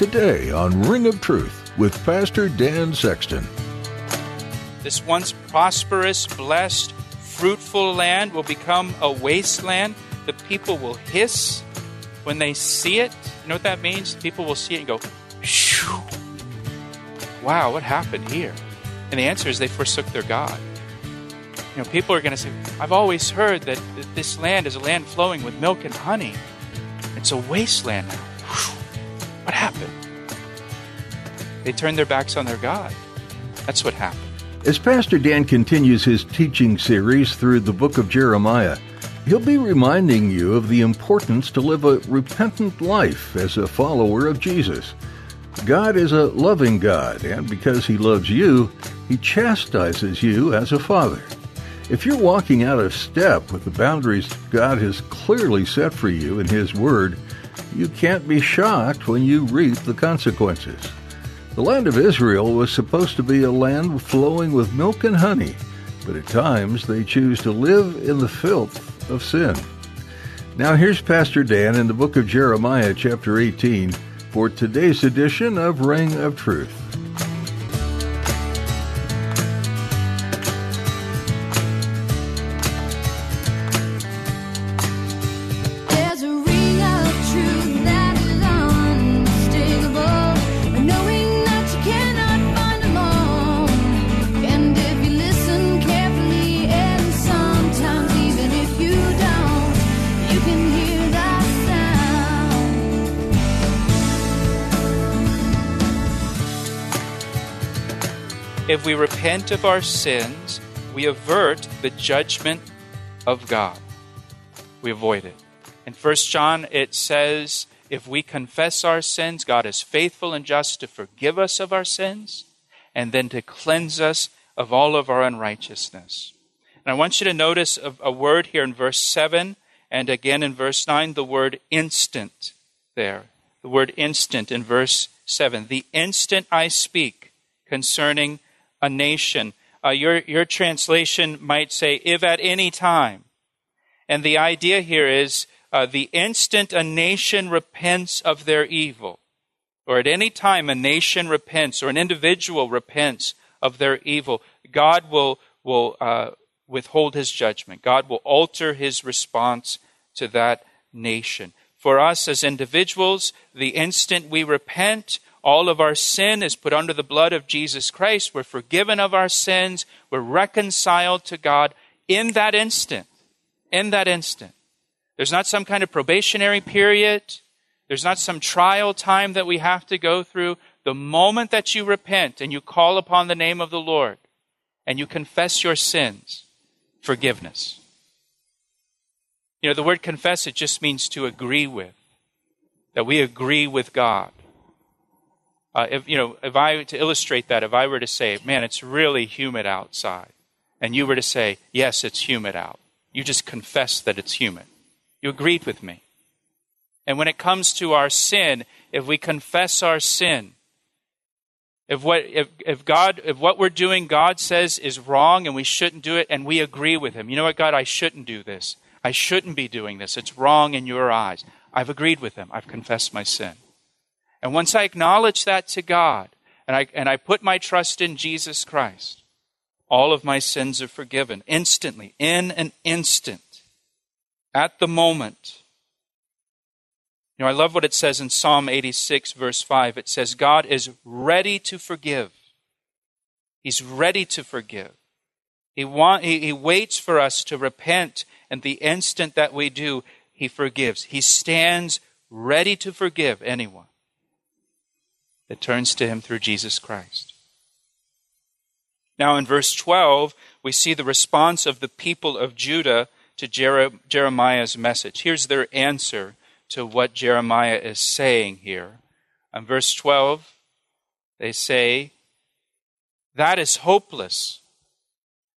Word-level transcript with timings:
Today 0.00 0.50
on 0.50 0.80
Ring 0.84 1.06
of 1.06 1.20
Truth 1.20 1.72
with 1.76 2.02
Pastor 2.06 2.48
Dan 2.48 2.94
Sexton. 2.94 3.46
This 4.82 5.04
once 5.04 5.32
prosperous, 5.48 6.26
blessed, 6.26 6.92
fruitful 6.92 7.92
land 7.92 8.32
will 8.32 8.42
become 8.42 8.94
a 9.02 9.12
wasteland. 9.12 9.94
The 10.24 10.32
people 10.32 10.78
will 10.78 10.94
hiss 10.94 11.60
when 12.24 12.38
they 12.38 12.54
see 12.54 13.00
it. 13.00 13.14
You 13.42 13.50
know 13.50 13.56
what 13.56 13.62
that 13.64 13.82
means? 13.82 14.14
People 14.14 14.46
will 14.46 14.54
see 14.54 14.76
it 14.76 14.78
and 14.78 14.86
go, 14.86 15.00
Shoo. 15.42 16.00
wow, 17.42 17.70
what 17.70 17.82
happened 17.82 18.26
here? 18.30 18.54
And 19.10 19.20
the 19.20 19.24
answer 19.24 19.50
is 19.50 19.58
they 19.58 19.68
forsook 19.68 20.06
their 20.06 20.22
God. 20.22 20.58
You 21.76 21.82
know, 21.82 21.90
people 21.90 22.14
are 22.14 22.22
going 22.22 22.30
to 22.30 22.38
say, 22.38 22.50
I've 22.80 22.92
always 22.92 23.28
heard 23.28 23.64
that 23.64 23.78
this 24.14 24.38
land 24.38 24.66
is 24.66 24.76
a 24.76 24.80
land 24.80 25.04
flowing 25.04 25.42
with 25.42 25.60
milk 25.60 25.84
and 25.84 25.92
honey. 25.92 26.32
It's 27.16 27.32
a 27.32 27.36
wasteland 27.36 28.08
now. 28.08 28.29
They 31.64 31.72
turned 31.72 31.98
their 31.98 32.06
backs 32.06 32.36
on 32.36 32.46
their 32.46 32.56
God. 32.58 32.94
That's 33.66 33.84
what 33.84 33.94
happened. 33.94 34.22
As 34.66 34.78
Pastor 34.78 35.18
Dan 35.18 35.44
continues 35.44 36.04
his 36.04 36.24
teaching 36.24 36.76
series 36.76 37.34
through 37.34 37.60
the 37.60 37.72
book 37.72 37.96
of 37.96 38.08
Jeremiah, 38.10 38.76
he'll 39.24 39.40
be 39.40 39.56
reminding 39.56 40.30
you 40.30 40.54
of 40.54 40.68
the 40.68 40.82
importance 40.82 41.50
to 41.52 41.60
live 41.60 41.84
a 41.84 41.98
repentant 42.08 42.80
life 42.80 43.36
as 43.36 43.56
a 43.56 43.66
follower 43.66 44.26
of 44.26 44.38
Jesus. 44.38 44.94
God 45.64 45.96
is 45.96 46.12
a 46.12 46.26
loving 46.26 46.78
God, 46.78 47.24
and 47.24 47.48
because 47.48 47.86
He 47.86 47.98
loves 47.98 48.30
you, 48.30 48.70
He 49.08 49.16
chastises 49.18 50.22
you 50.22 50.54
as 50.54 50.72
a 50.72 50.78
father. 50.78 51.22
If 51.90 52.06
you're 52.06 52.18
walking 52.18 52.62
out 52.62 52.78
of 52.78 52.94
step 52.94 53.50
with 53.52 53.64
the 53.64 53.70
boundaries 53.70 54.32
God 54.50 54.78
has 54.78 55.00
clearly 55.02 55.66
set 55.66 55.92
for 55.92 56.08
you 56.08 56.38
in 56.38 56.46
His 56.46 56.74
Word, 56.74 57.18
you 57.74 57.88
can't 57.88 58.26
be 58.28 58.40
shocked 58.40 59.08
when 59.08 59.24
you 59.24 59.44
reap 59.46 59.74
the 59.78 59.94
consequences. 59.94 60.90
The 61.54 61.62
land 61.62 61.88
of 61.88 61.98
Israel 61.98 62.54
was 62.54 62.72
supposed 62.72 63.16
to 63.16 63.24
be 63.24 63.42
a 63.42 63.50
land 63.50 64.00
flowing 64.00 64.52
with 64.52 64.72
milk 64.72 65.02
and 65.02 65.16
honey, 65.16 65.56
but 66.06 66.14
at 66.14 66.26
times 66.26 66.86
they 66.86 67.02
choose 67.02 67.40
to 67.42 67.50
live 67.50 68.08
in 68.08 68.18
the 68.18 68.28
filth 68.28 69.10
of 69.10 69.24
sin. 69.24 69.56
Now 70.56 70.76
here's 70.76 71.00
Pastor 71.00 71.42
Dan 71.42 71.74
in 71.74 71.88
the 71.88 71.92
book 71.92 72.16
of 72.16 72.28
Jeremiah, 72.28 72.94
chapter 72.94 73.38
18, 73.38 73.90
for 74.30 74.48
today's 74.48 75.02
edition 75.02 75.58
of 75.58 75.80
Ring 75.80 76.14
of 76.14 76.36
Truth. 76.36 76.89
Repent 109.20 109.50
of 109.50 109.66
our 109.66 109.82
sins, 109.82 110.62
we 110.94 111.04
avert 111.04 111.68
the 111.82 111.90
judgment 111.90 112.58
of 113.26 113.46
God. 113.48 113.78
We 114.80 114.90
avoid 114.90 115.26
it. 115.26 115.34
In 115.84 115.92
1 115.92 116.14
John, 116.14 116.66
it 116.70 116.94
says, 116.94 117.66
if 117.90 118.08
we 118.08 118.22
confess 118.22 118.82
our 118.82 119.02
sins, 119.02 119.44
God 119.44 119.66
is 119.66 119.82
faithful 119.82 120.32
and 120.32 120.42
just 120.42 120.80
to 120.80 120.86
forgive 120.86 121.38
us 121.38 121.60
of 121.60 121.70
our 121.70 121.84
sins 121.84 122.46
and 122.94 123.12
then 123.12 123.28
to 123.28 123.42
cleanse 123.42 124.00
us 124.00 124.30
of 124.56 124.72
all 124.72 124.96
of 124.96 125.10
our 125.10 125.22
unrighteousness. 125.22 126.32
And 126.86 126.90
I 126.90 126.96
want 126.96 127.20
you 127.20 127.26
to 127.26 127.34
notice 127.34 127.76
a, 127.76 127.92
a 128.00 128.10
word 128.10 128.46
here 128.46 128.64
in 128.64 128.72
verse 128.72 128.98
7 128.98 129.56
and 129.90 130.08
again 130.08 130.42
in 130.42 130.54
verse 130.54 130.86
9, 130.86 131.12
the 131.12 131.24
word 131.24 131.60
instant 131.70 132.54
there. 132.96 133.24
The 133.60 133.68
word 133.68 133.92
instant 133.98 134.50
in 134.50 134.64
verse 134.64 135.10
7. 135.26 135.66
The 135.66 135.84
instant 135.92 136.46
I 136.50 136.68
speak 136.68 137.34
concerning 137.66 138.40
a 138.80 138.88
nation. 138.88 139.52
Uh, 139.84 139.90
your, 139.90 140.18
your 140.26 140.44
translation 140.44 141.38
might 141.40 141.72
say, 141.72 141.96
if 142.04 142.22
at 142.22 142.38
any 142.42 142.70
time. 142.70 143.24
And 144.08 144.22
the 144.22 144.38
idea 144.38 144.80
here 144.80 145.06
is 145.06 145.46
uh, 145.72 145.86
the 145.86 146.10
instant 146.12 146.72
a 146.72 146.82
nation 146.82 147.48
repents 147.48 148.20
of 148.20 148.44
their 148.44 148.64
evil, 148.66 149.20
or 149.86 149.98
at 149.98 150.06
any 150.06 150.30
time 150.30 150.68
a 150.68 150.74
nation 150.74 151.28
repents 151.28 151.82
or 151.82 151.88
an 151.88 151.96
individual 151.96 152.68
repents 152.68 153.34
of 153.62 153.78
their 153.78 153.98
evil, 153.98 154.42
God 154.70 155.10
will, 155.10 155.38
will 155.62 155.96
uh, 156.00 156.30
withhold 156.66 157.14
his 157.14 157.30
judgment. 157.30 157.82
God 157.82 158.08
will 158.08 158.20
alter 158.24 158.74
his 158.74 159.04
response 159.04 159.78
to 160.16 160.28
that 160.28 160.64
nation. 160.92 161.52
For 161.76 161.98
us 161.98 162.28
as 162.28 162.44
individuals, 162.44 163.32
the 163.54 163.70
instant 163.70 164.28
we 164.28 164.44
repent, 164.44 165.18
all 165.42 165.68
of 165.68 165.80
our 165.80 165.94
sin 165.94 166.42
is 166.42 166.56
put 166.56 166.72
under 166.72 166.92
the 166.92 167.02
blood 167.02 167.32
of 167.32 167.46
Jesus 167.46 167.90
Christ. 167.90 168.34
We're 168.34 168.42
forgiven 168.42 169.00
of 169.00 169.14
our 169.14 169.28
sins. 169.28 169.86
We're 170.10 170.20
reconciled 170.20 171.24
to 171.26 171.38
God 171.38 171.74
in 172.08 172.32
that 172.32 172.54
instant. 172.54 173.06
In 173.72 173.90
that 173.90 174.08
instant. 174.08 174.52
There's 175.16 175.32
not 175.32 175.46
some 175.46 175.64
kind 175.64 175.82
of 175.82 175.90
probationary 175.90 176.60
period. 176.60 177.22
There's 177.88 178.04
not 178.04 178.18
some 178.18 178.40
trial 178.40 178.94
time 178.94 179.32
that 179.32 179.46
we 179.46 179.58
have 179.58 179.86
to 179.86 179.98
go 179.98 180.22
through. 180.22 180.56
The 180.84 180.94
moment 180.94 181.50
that 181.50 181.74
you 181.74 181.84
repent 181.84 182.40
and 182.40 182.52
you 182.52 182.60
call 182.60 182.98
upon 182.98 183.28
the 183.28 183.34
name 183.34 183.60
of 183.60 183.70
the 183.70 183.80
Lord 183.80 184.18
and 184.86 184.98
you 184.98 185.06
confess 185.06 185.62
your 185.62 185.76
sins, 185.76 186.44
forgiveness. 187.02 187.80
You 189.62 189.70
know, 189.70 189.74
the 189.74 189.82
word 189.82 190.02
confess, 190.02 190.46
it 190.46 190.54
just 190.54 190.80
means 190.80 191.08
to 191.10 191.26
agree 191.26 191.66
with. 191.66 191.94
That 192.94 193.06
we 193.06 193.20
agree 193.20 193.66
with 193.66 193.92
God. 193.92 194.32
Uh, 195.74 195.86
if 195.90 196.08
you 196.08 196.16
know, 196.16 196.36
if 196.42 196.56
I 196.56 196.82
to 196.84 196.98
illustrate 196.98 197.48
that, 197.48 197.62
if 197.62 197.72
I 197.72 197.86
were 197.86 198.00
to 198.00 198.06
say, 198.06 198.38
"Man, 198.44 198.64
it's 198.64 198.82
really 198.82 199.26
humid 199.26 199.66
outside," 199.66 200.32
and 200.80 200.94
you 200.94 201.06
were 201.06 201.14
to 201.14 201.22
say, 201.22 201.58
"Yes, 201.72 202.02
it's 202.02 202.28
humid 202.28 202.56
out," 202.56 202.80
you 203.12 203.22
just 203.22 203.46
confess 203.46 204.00
that 204.00 204.18
it's 204.18 204.40
humid. 204.40 204.66
You 205.22 205.30
agreed 205.30 205.66
with 205.66 205.82
me. 205.82 206.02
And 207.06 207.18
when 207.18 207.28
it 207.28 207.38
comes 207.38 207.72
to 207.74 207.92
our 207.92 208.10
sin, 208.10 208.64
if 208.92 209.06
we 209.06 209.18
confess 209.18 209.82
our 209.82 210.00
sin, 210.00 210.54
if 211.88 212.02
what 212.02 212.24
if, 212.24 212.48
if 212.66 212.84
God 212.84 213.20
if 213.24 213.38
what 213.38 213.58
we're 213.58 213.68
doing 213.68 214.06
God 214.06 214.40
says 214.40 214.78
is 214.78 214.98
wrong 214.98 215.46
and 215.46 215.54
we 215.54 215.64
shouldn't 215.64 216.02
do 216.02 216.16
it, 216.16 216.26
and 216.30 216.44
we 216.44 216.60
agree 216.60 216.96
with 216.96 217.14
Him, 217.14 217.28
you 217.28 217.36
know 217.36 217.44
what, 217.44 217.56
God, 217.56 217.74
I 217.74 217.84
shouldn't 217.84 218.26
do 218.26 218.42
this. 218.42 218.76
I 219.02 219.12
shouldn't 219.12 219.56
be 219.56 219.68
doing 219.68 219.98
this. 219.98 220.16
It's 220.16 220.36
wrong 220.36 220.74
in 220.74 220.86
your 220.86 221.10
eyes. 221.10 221.44
I've 221.72 221.90
agreed 221.90 222.20
with 222.20 222.34
Him. 222.34 222.48
I've 222.52 222.66
confessed 222.66 223.14
my 223.14 223.22
sin. 223.22 223.54
And 224.42 224.54
once 224.54 224.74
I 224.74 224.84
acknowledge 224.84 225.44
that 225.44 225.68
to 225.68 225.82
God 225.82 226.30
and 226.66 226.76
I, 226.76 226.86
and 226.94 227.08
I 227.08 227.16
put 227.16 227.42
my 227.42 227.58
trust 227.58 228.00
in 228.00 228.16
Jesus 228.16 228.64
Christ, 228.64 229.22
all 229.88 230.12
of 230.12 230.24
my 230.24 230.38
sins 230.38 230.80
are 230.80 230.88
forgiven 230.88 231.42
instantly, 231.46 232.14
in 232.18 232.52
an 232.52 232.72
instant, 232.84 233.62
at 234.54 234.78
the 234.78 234.88
moment. 234.88 235.62
You 237.36 237.44
know, 237.44 237.48
I 237.48 237.52
love 237.52 237.74
what 237.74 237.84
it 237.84 237.94
says 237.94 238.20
in 238.20 238.30
Psalm 238.30 238.68
86, 238.68 239.32
verse 239.32 239.62
5. 239.62 239.98
It 239.98 240.08
says, 240.08 240.34
God 240.34 240.64
is 240.66 240.90
ready 241.04 241.58
to 241.60 241.78
forgive. 241.78 242.30
He's 243.64 243.82
ready 243.82 244.24
to 244.26 244.44
forgive. 244.44 244.92
He, 245.74 245.84
want, 245.84 246.24
he, 246.24 246.40
he 246.40 246.52
waits 246.52 246.98
for 246.98 247.18
us 247.18 247.42
to 247.44 247.58
repent, 247.58 248.24
and 248.48 248.62
the 248.62 248.74
instant 248.74 249.34
that 249.34 249.52
we 249.52 249.70
do, 249.70 250.04
He 250.32 250.48
forgives. 250.48 251.04
He 251.04 251.20
stands 251.20 252.00
ready 252.30 252.76
to 252.76 252.92
forgive 252.92 253.42
anyone 253.42 253.86
that 255.50 255.60
turns 255.60 255.96
to 255.96 256.06
him 256.06 256.20
through 256.20 256.38
Jesus 256.38 256.78
Christ. 256.78 257.34
Now, 259.18 259.34
in 259.34 259.44
verse 259.44 259.74
12, 259.74 260.32
we 260.62 260.70
see 260.70 260.94
the 260.94 261.02
response 261.02 261.66
of 261.66 261.80
the 261.80 261.88
people 261.88 262.38
of 262.38 262.54
Judah 262.54 263.08
to 263.36 263.48
Jeremiah's 264.08 264.78
message. 264.78 265.22
Here's 265.22 265.48
their 265.48 265.66
answer 265.72 266.36
to 266.68 266.86
what 266.86 267.14
Jeremiah 267.14 267.78
is 267.78 267.98
saying 267.98 268.58
here. 268.58 269.00
In 269.52 269.66
verse 269.66 269.92
12, 269.92 270.52
they 271.40 271.50
say, 271.50 272.12
That 273.34 273.58
is 273.58 273.78
hopeless. 273.78 274.60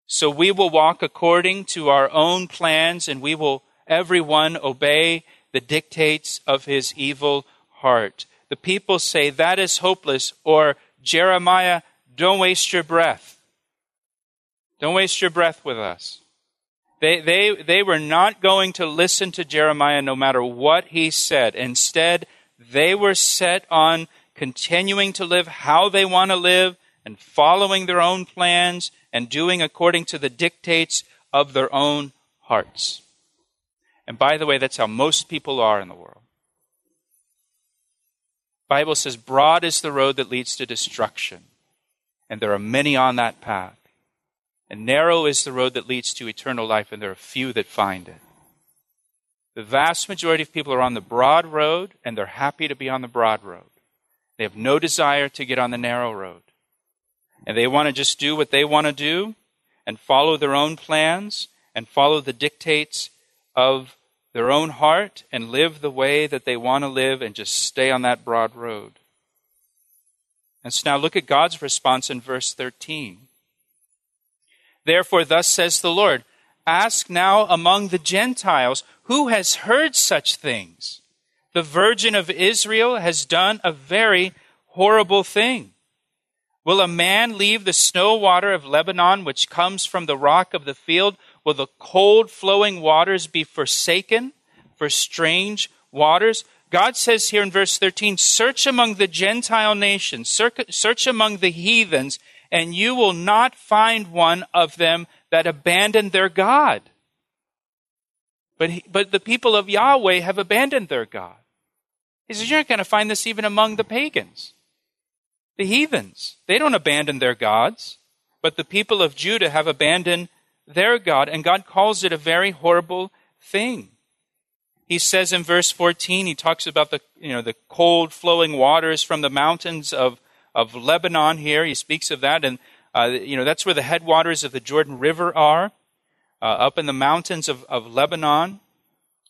So 0.07 0.29
we 0.29 0.53
will 0.53 0.69
walk 0.69 1.03
according 1.03 1.65
to 1.65 1.89
our 1.89 2.09
own 2.11 2.47
plans, 2.47 3.09
and 3.09 3.21
we 3.21 3.35
will 3.35 3.63
everyone 3.87 4.55
obey 4.55 5.25
the 5.51 5.59
dictates 5.59 6.39
of 6.47 6.63
his 6.63 6.94
evil 6.95 7.45
heart. 7.81 8.25
The 8.51 8.57
people 8.57 9.00
say, 9.00 9.30
That 9.30 9.59
is 9.59 9.77
hopeless, 9.77 10.33
or 10.44 10.75
Jeremiah, 11.01 11.83
don't 12.18 12.38
waste 12.38 12.74
your 12.74 12.83
breath. 12.83 13.39
Don't 14.77 14.94
waste 14.94 15.21
your 15.21 15.30
breath 15.30 15.63
with 15.63 15.77
us. 15.77 16.19
They, 17.00 17.21
they, 17.21 17.56
they 17.56 17.81
were 17.81 17.98
not 17.98 18.42
going 18.42 18.74
to 18.74 18.86
listen 18.86 19.31
to 19.31 19.45
Jeremiah 19.45 20.01
no 20.01 20.18
matter 20.18 20.44
what 20.44 20.88
he 20.89 21.12
said. 21.12 21.56
Instead, 21.56 22.27
they 22.59 22.94
were 22.94 23.15
set 23.15 23.65
on 23.71 24.09
continuing 24.36 25.13
to 25.13 25.24
live 25.24 25.47
how 25.47 25.88
they 25.88 26.04
want 26.04 26.31
to 26.31 26.36
live 26.36 26.75
and 27.06 27.18
following 27.18 27.86
their 27.86 28.01
own 28.01 28.25
plans 28.25 28.92
and 29.13 29.30
doing 29.30 29.62
according 29.62 30.04
to 30.06 30.19
the 30.19 30.30
dictates 30.30 31.06
of 31.31 31.54
their 31.54 31.74
own 31.74 32.12
hearts. 32.42 33.01
And 34.06 34.19
by 34.19 34.36
the 34.36 34.45
way, 34.45 34.57
that's 34.57 34.77
how 34.77 34.88
most 34.88 35.30
people 35.30 35.62
are 35.62 35.80
in 35.80 35.88
the 35.88 35.95
world. 35.95 36.20
Bible 38.71 38.95
says 38.95 39.18
broad 39.18 39.65
is 39.65 39.81
the 39.81 39.91
road 39.91 40.15
that 40.15 40.31
leads 40.31 40.56
to 40.56 40.65
destruction, 40.65 41.44
and 42.29 42.39
there 42.39 42.53
are 42.53 42.57
many 42.57 42.95
on 42.95 43.18
that 43.18 43.41
path. 43.41 43.77
And 44.69 44.85
narrow 44.85 45.25
is 45.25 45.44
the 45.44 45.51
road 45.51 45.73
that 45.73 45.89
leads 45.89 46.13
to 46.13 46.29
eternal 46.29 46.65
life, 46.65 46.94
and 46.94 47.01
there 47.01 47.12
are 47.12 47.15
few 47.15 47.51
that 47.51 47.65
find 47.65 48.07
it. 48.07 48.21
The 49.56 49.63
vast 49.63 50.07
majority 50.07 50.44
of 50.44 50.53
people 50.53 50.71
are 50.71 50.79
on 50.79 50.94
the 50.94 51.01
broad 51.01 51.45
road, 51.47 51.95
and 52.06 52.18
they're 52.18 52.27
happy 52.27 52.69
to 52.69 52.73
be 52.73 52.88
on 52.88 53.01
the 53.01 53.09
broad 53.09 53.44
road. 53.44 53.71
They 54.38 54.45
have 54.45 54.56
no 54.56 54.79
desire 54.79 55.27
to 55.27 55.44
get 55.44 55.59
on 55.59 55.71
the 55.71 55.77
narrow 55.77 56.13
road. 56.13 56.44
And 57.45 57.57
they 57.57 57.68
want 57.68 57.88
to 57.88 57.91
just 57.91 58.21
do 58.21 58.38
what 58.38 58.51
they 58.51 58.63
want 58.63 58.88
to 58.88 58.94
do 58.94 59.35
and 59.85 60.00
follow 60.00 60.38
their 60.38 60.56
own 60.56 60.77
plans 60.77 61.50
and 61.75 61.89
follow 61.89 62.21
the 62.21 62.31
dictates 62.31 63.09
of 63.53 63.97
their 64.33 64.51
own 64.51 64.69
heart 64.69 65.24
and 65.31 65.50
live 65.50 65.81
the 65.81 65.92
way 65.92 66.28
that 66.28 66.45
they 66.45 66.56
want 66.56 66.83
to 66.83 66.88
live 66.88 67.22
and 67.22 67.36
just 67.36 67.54
stay 67.54 67.92
on 67.92 68.01
that 68.04 68.24
broad 68.24 68.56
road. 68.56 68.94
And 70.63 70.74
so 70.74 70.89
now 70.89 70.98
look 70.98 71.16
at 71.16 71.25
God's 71.25 71.62
response 71.62 72.10
in 72.10 72.22
verse 72.22 72.54
13. 72.54 73.28
Therefore, 74.86 75.25
thus 75.25 75.48
says 75.48 75.81
the 75.81 75.92
Lord 75.92 76.24
Ask 76.66 77.10
now 77.10 77.48
among 77.48 77.88
the 77.88 77.98
Gentiles 77.98 78.83
who 79.04 79.30
has 79.30 79.56
heard 79.56 79.95
such 79.95 80.36
things. 80.36 81.01
The 81.54 81.63
Virgin 81.63 82.16
of 82.16 82.30
Israel 82.30 82.98
has 82.98 83.25
done 83.25 83.60
a 83.63 83.72
very 83.72 84.33
horrible 84.68 85.24
thing. 85.24 85.74
Will 86.63 86.80
a 86.80 86.88
man 86.88 87.38
leave 87.38 87.66
the 87.66 87.74
snow 87.74 88.16
water 88.16 88.54
of 88.54 88.66
Lebanon, 88.66 89.25
which 89.25 89.50
comes 89.50 89.86
from 89.86 90.06
the 90.06 90.16
rock 90.16 90.54
of 90.54 90.66
the 90.66 90.75
field? 90.75 91.18
Will 91.43 91.53
the 91.53 91.67
cold 91.79 92.29
flowing 92.29 92.81
waters 92.81 93.27
be 93.27 93.43
forsaken 93.43 94.33
for 94.75 94.89
strange 94.89 95.69
waters? 95.91 96.43
God 96.69 96.95
says 96.95 97.29
here 97.29 97.43
in 97.43 97.51
verse 97.51 97.77
13, 97.77 98.17
search 98.17 98.65
among 98.65 98.95
the 98.95 99.07
Gentile 99.07 99.75
nations, 99.75 100.29
search 100.29 101.07
among 101.07 101.38
the 101.38 101.51
heathens, 101.51 102.19
and 102.51 102.75
you 102.75 102.95
will 102.95 103.13
not 103.13 103.55
find 103.55 104.11
one 104.11 104.45
of 104.53 104.77
them 104.77 105.07
that 105.31 105.47
abandoned 105.47 106.11
their 106.11 106.29
God. 106.29 106.83
But, 108.57 108.69
he, 108.69 108.83
but 108.89 109.11
the 109.11 109.19
people 109.19 109.55
of 109.55 109.69
Yahweh 109.69 110.19
have 110.19 110.37
abandoned 110.37 110.87
their 110.87 111.05
God. 111.05 111.35
He 112.27 112.35
says, 112.35 112.49
You're 112.49 112.59
not 112.59 112.67
going 112.67 112.77
to 112.77 112.85
find 112.85 113.09
this 113.09 113.25
even 113.25 113.44
among 113.44 113.75
the 113.75 113.83
pagans, 113.83 114.53
the 115.57 115.65
heathens. 115.65 116.37
They 116.47 116.57
don't 116.57 116.75
abandon 116.75 117.19
their 117.19 117.35
gods, 117.35 117.97
but 118.41 118.57
the 118.57 118.63
people 118.63 119.01
of 119.01 119.15
Judah 119.15 119.49
have 119.49 119.67
abandoned 119.67 120.29
their 120.67 120.99
God, 120.99 121.29
and 121.29 121.43
God 121.43 121.65
calls 121.65 122.03
it 122.03 122.13
a 122.13 122.17
very 122.17 122.51
horrible 122.51 123.11
thing. 123.39 123.89
He 124.85 124.99
says 124.99 125.31
in 125.31 125.43
verse 125.43 125.71
14, 125.71 126.25
he 126.25 126.35
talks 126.35 126.67
about 126.67 126.91
the, 126.91 126.99
you 127.17 127.29
know, 127.29 127.41
the 127.41 127.55
cold 127.69 128.11
flowing 128.11 128.53
waters 128.53 129.03
from 129.03 129.21
the 129.21 129.29
mountains 129.29 129.93
of 129.93 130.19
of 130.53 130.75
Lebanon 130.75 131.37
here. 131.37 131.65
He 131.65 131.73
speaks 131.73 132.11
of 132.11 132.21
that, 132.21 132.43
and 132.43 132.59
uh, 132.93 133.17
you 133.21 133.37
know 133.37 133.43
that's 133.43 133.65
where 133.65 133.75
the 133.75 133.81
headwaters 133.81 134.43
of 134.43 134.51
the 134.51 134.59
Jordan 134.59 134.99
River 134.99 135.35
are, 135.35 135.71
uh, 136.41 136.45
up 136.45 136.77
in 136.77 136.85
the 136.85 136.93
mountains 136.93 137.47
of, 137.47 137.63
of 137.65 137.91
Lebanon. 137.91 138.59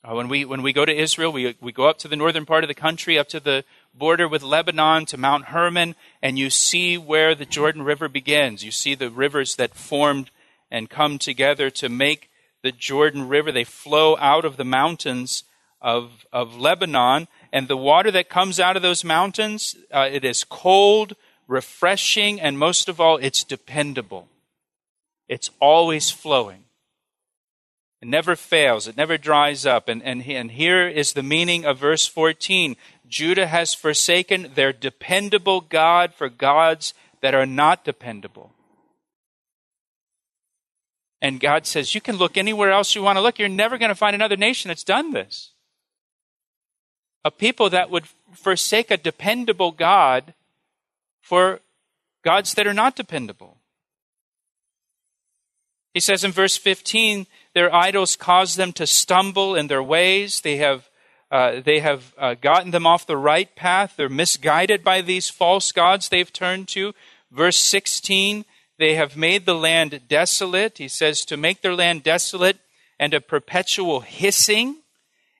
Uh, 0.03 0.15
when 0.15 0.27
we 0.27 0.45
when 0.45 0.63
we 0.63 0.73
go 0.73 0.85
to 0.85 0.95
Israel, 0.95 1.31
we 1.31 1.55
we 1.61 1.71
go 1.71 1.87
up 1.87 1.99
to 1.99 2.07
the 2.07 2.15
northern 2.15 2.45
part 2.45 2.63
of 2.63 2.67
the 2.67 2.73
country, 2.73 3.19
up 3.19 3.29
to 3.29 3.39
the 3.39 3.63
border 3.93 4.27
with 4.27 4.41
Lebanon, 4.41 5.05
to 5.05 5.17
Mount 5.17 5.45
Hermon, 5.45 5.95
and 6.21 6.39
you 6.39 6.49
see 6.49 6.97
where 6.97 7.35
the 7.35 7.45
Jordan 7.45 7.83
River 7.83 8.09
begins. 8.09 8.63
You 8.63 8.71
see 8.71 8.95
the 8.95 9.11
rivers 9.11 9.55
that 9.57 9.75
formed 9.75 10.31
and 10.71 10.89
come 10.89 11.19
together 11.19 11.69
to 11.69 11.89
make 11.89 12.29
the 12.63 12.71
Jordan 12.71 13.27
River. 13.27 13.51
They 13.51 13.63
flow 13.63 14.17
out 14.17 14.45
of 14.45 14.57
the 14.57 14.65
mountains 14.65 15.43
of 15.81 16.25
of 16.31 16.55
Lebanon 16.55 17.27
and 17.53 17.67
the 17.67 17.77
water 17.77 18.11
that 18.11 18.29
comes 18.29 18.59
out 18.59 18.75
of 18.75 18.81
those 18.81 19.03
mountains, 19.03 19.75
uh, 19.91 20.07
it 20.11 20.23
is 20.23 20.43
cold, 20.43 21.15
refreshing, 21.47 22.39
and 22.39 22.57
most 22.57 22.87
of 22.87 23.01
all, 23.01 23.17
it's 23.17 23.43
dependable. 23.43 24.29
It's 25.27 25.49
always 25.59 26.09
flowing. 26.09 26.63
It 28.01 28.07
never 28.07 28.35
fails. 28.35 28.87
It 28.87 28.97
never 28.97 29.17
dries 29.17 29.65
up. 29.65 29.87
And, 29.87 30.01
and, 30.03 30.25
and 30.25 30.51
here 30.51 30.87
is 30.87 31.13
the 31.13 31.23
meaning 31.23 31.65
of 31.65 31.77
verse 31.77 32.07
14 32.07 32.75
Judah 33.07 33.47
has 33.47 33.73
forsaken 33.73 34.51
their 34.55 34.71
dependable 34.71 35.59
God 35.59 36.13
for 36.13 36.29
gods 36.29 36.93
that 37.19 37.35
are 37.35 37.45
not 37.45 37.83
dependable. 37.83 38.53
And 41.21 41.39
God 41.39 41.65
says, 41.65 41.93
You 41.93 42.01
can 42.01 42.17
look 42.17 42.37
anywhere 42.37 42.71
else 42.71 42.95
you 42.95 43.03
want 43.03 43.17
to 43.17 43.21
look. 43.21 43.37
You're 43.37 43.49
never 43.49 43.77
going 43.77 43.89
to 43.89 43.95
find 43.95 44.15
another 44.15 44.37
nation 44.37 44.69
that's 44.69 44.83
done 44.83 45.11
this 45.11 45.51
a 47.23 47.31
people 47.31 47.69
that 47.69 47.89
would 47.89 48.07
forsake 48.33 48.89
a 48.89 48.97
dependable 48.97 49.71
God 49.71 50.33
for 51.21 51.59
gods 52.23 52.53
that 52.55 52.67
are 52.67 52.73
not 52.73 52.95
dependable. 52.95 53.57
He 55.93 55.99
says 55.99 56.23
in 56.23 56.31
verse 56.31 56.57
15, 56.57 57.27
their 57.53 57.73
idols 57.73 58.15
cause 58.15 58.55
them 58.55 58.71
to 58.73 58.87
stumble 58.87 59.55
in 59.55 59.67
their 59.67 59.83
ways. 59.83 60.41
They 60.41 60.57
have, 60.57 60.89
uh, 61.29 61.59
they 61.59 61.79
have 61.79 62.13
uh, 62.17 62.35
gotten 62.35 62.71
them 62.71 62.87
off 62.87 63.05
the 63.05 63.17
right 63.17 63.53
path. 63.55 63.95
They're 63.97 64.09
misguided 64.09 64.83
by 64.83 65.01
these 65.01 65.29
false 65.29 65.71
gods 65.71 66.09
they've 66.09 66.31
turned 66.31 66.69
to. 66.69 66.93
Verse 67.29 67.57
16, 67.57 68.45
they 68.81 68.95
have 68.95 69.15
made 69.15 69.45
the 69.45 69.53
land 69.53 70.01
desolate. 70.07 70.79
He 70.79 70.87
says 70.87 71.23
to 71.25 71.37
make 71.37 71.61
their 71.61 71.75
land 71.75 72.01
desolate 72.01 72.57
and 72.99 73.13
a 73.13 73.21
perpetual 73.21 73.99
hissing. 73.99 74.77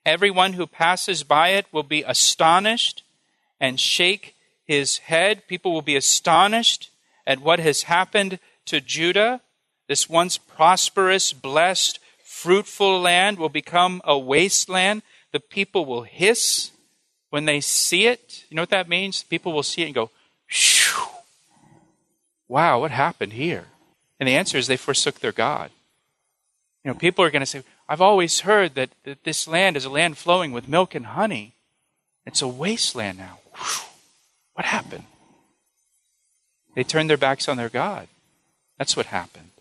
Everyone 0.05 0.53
who 0.53 0.67
passes 0.67 1.24
by 1.24 1.50
it 1.50 1.65
will 1.71 1.81
be 1.81 2.03
astonished 2.03 3.01
and 3.60 3.79
shake 3.79 4.36
his 4.67 5.00
head. 5.00 5.48
People 5.48 5.74
will 5.74 5.81
be 5.81 5.95
astonished 5.95 6.91
at 7.25 7.41
what 7.41 7.60
has 7.60 7.83
happened 7.83 8.38
to 8.65 8.79
Judah. 8.79 9.41
This 9.88 10.07
once 10.07 10.38
prosperous, 10.38 11.33
blessed, 11.33 11.98
fruitful 12.24 13.01
land 13.01 13.39
will 13.39 13.50
become 13.50 14.03
a 14.05 14.19
wasteland. 14.19 15.01
The 15.31 15.39
people 15.39 15.88
will 15.88 16.03
hiss 16.03 16.69
when 17.31 17.45
they 17.45 17.60
see 17.60 18.05
it. 18.05 18.45
You 18.51 18.55
know 18.55 18.62
what 18.62 18.69
that 18.69 18.88
means? 18.88 19.24
People 19.24 19.51
will 19.51 19.63
see 19.63 19.81
it 19.81 19.86
and 19.86 19.95
go, 19.95 20.12
Shoo! 20.45 21.21
Wow, 22.51 22.81
what 22.81 22.91
happened 22.91 23.31
here? 23.31 23.67
And 24.20 24.27
the 24.27 24.36
answer 24.36 24.58
is 24.58 24.67
they 24.67 24.75
forsook 24.75 25.22
their 25.22 25.31
God. 25.31 25.72
You 26.84 26.91
know, 26.91 26.98
people 26.98 27.24
are 27.24 27.31
going 27.31 27.39
to 27.39 27.46
say, 27.46 27.63
I've 27.88 28.01
always 28.01 28.41
heard 28.41 28.75
that, 28.75 28.89
that 29.05 29.24
this 29.24 29.48
land 29.48 29.77
is 29.77 29.86
a 29.86 29.89
land 29.89 30.17
flowing 30.17 30.51
with 30.51 30.67
milk 30.67 30.93
and 30.93 31.05
honey. 31.05 31.53
It's 32.25 32.41
a 32.41 32.50
wasteland 32.50 33.17
now. 33.17 33.39
Whew. 33.55 33.86
What 34.53 34.65
happened? 34.65 35.05
They 36.75 36.84
turned 36.84 37.10
their 37.10 37.17
backs 37.17 37.48
on 37.48 37.55
their 37.55 37.70
God. 37.70 38.10
That's 38.77 38.98
what 38.98 39.05
happened. 39.08 39.51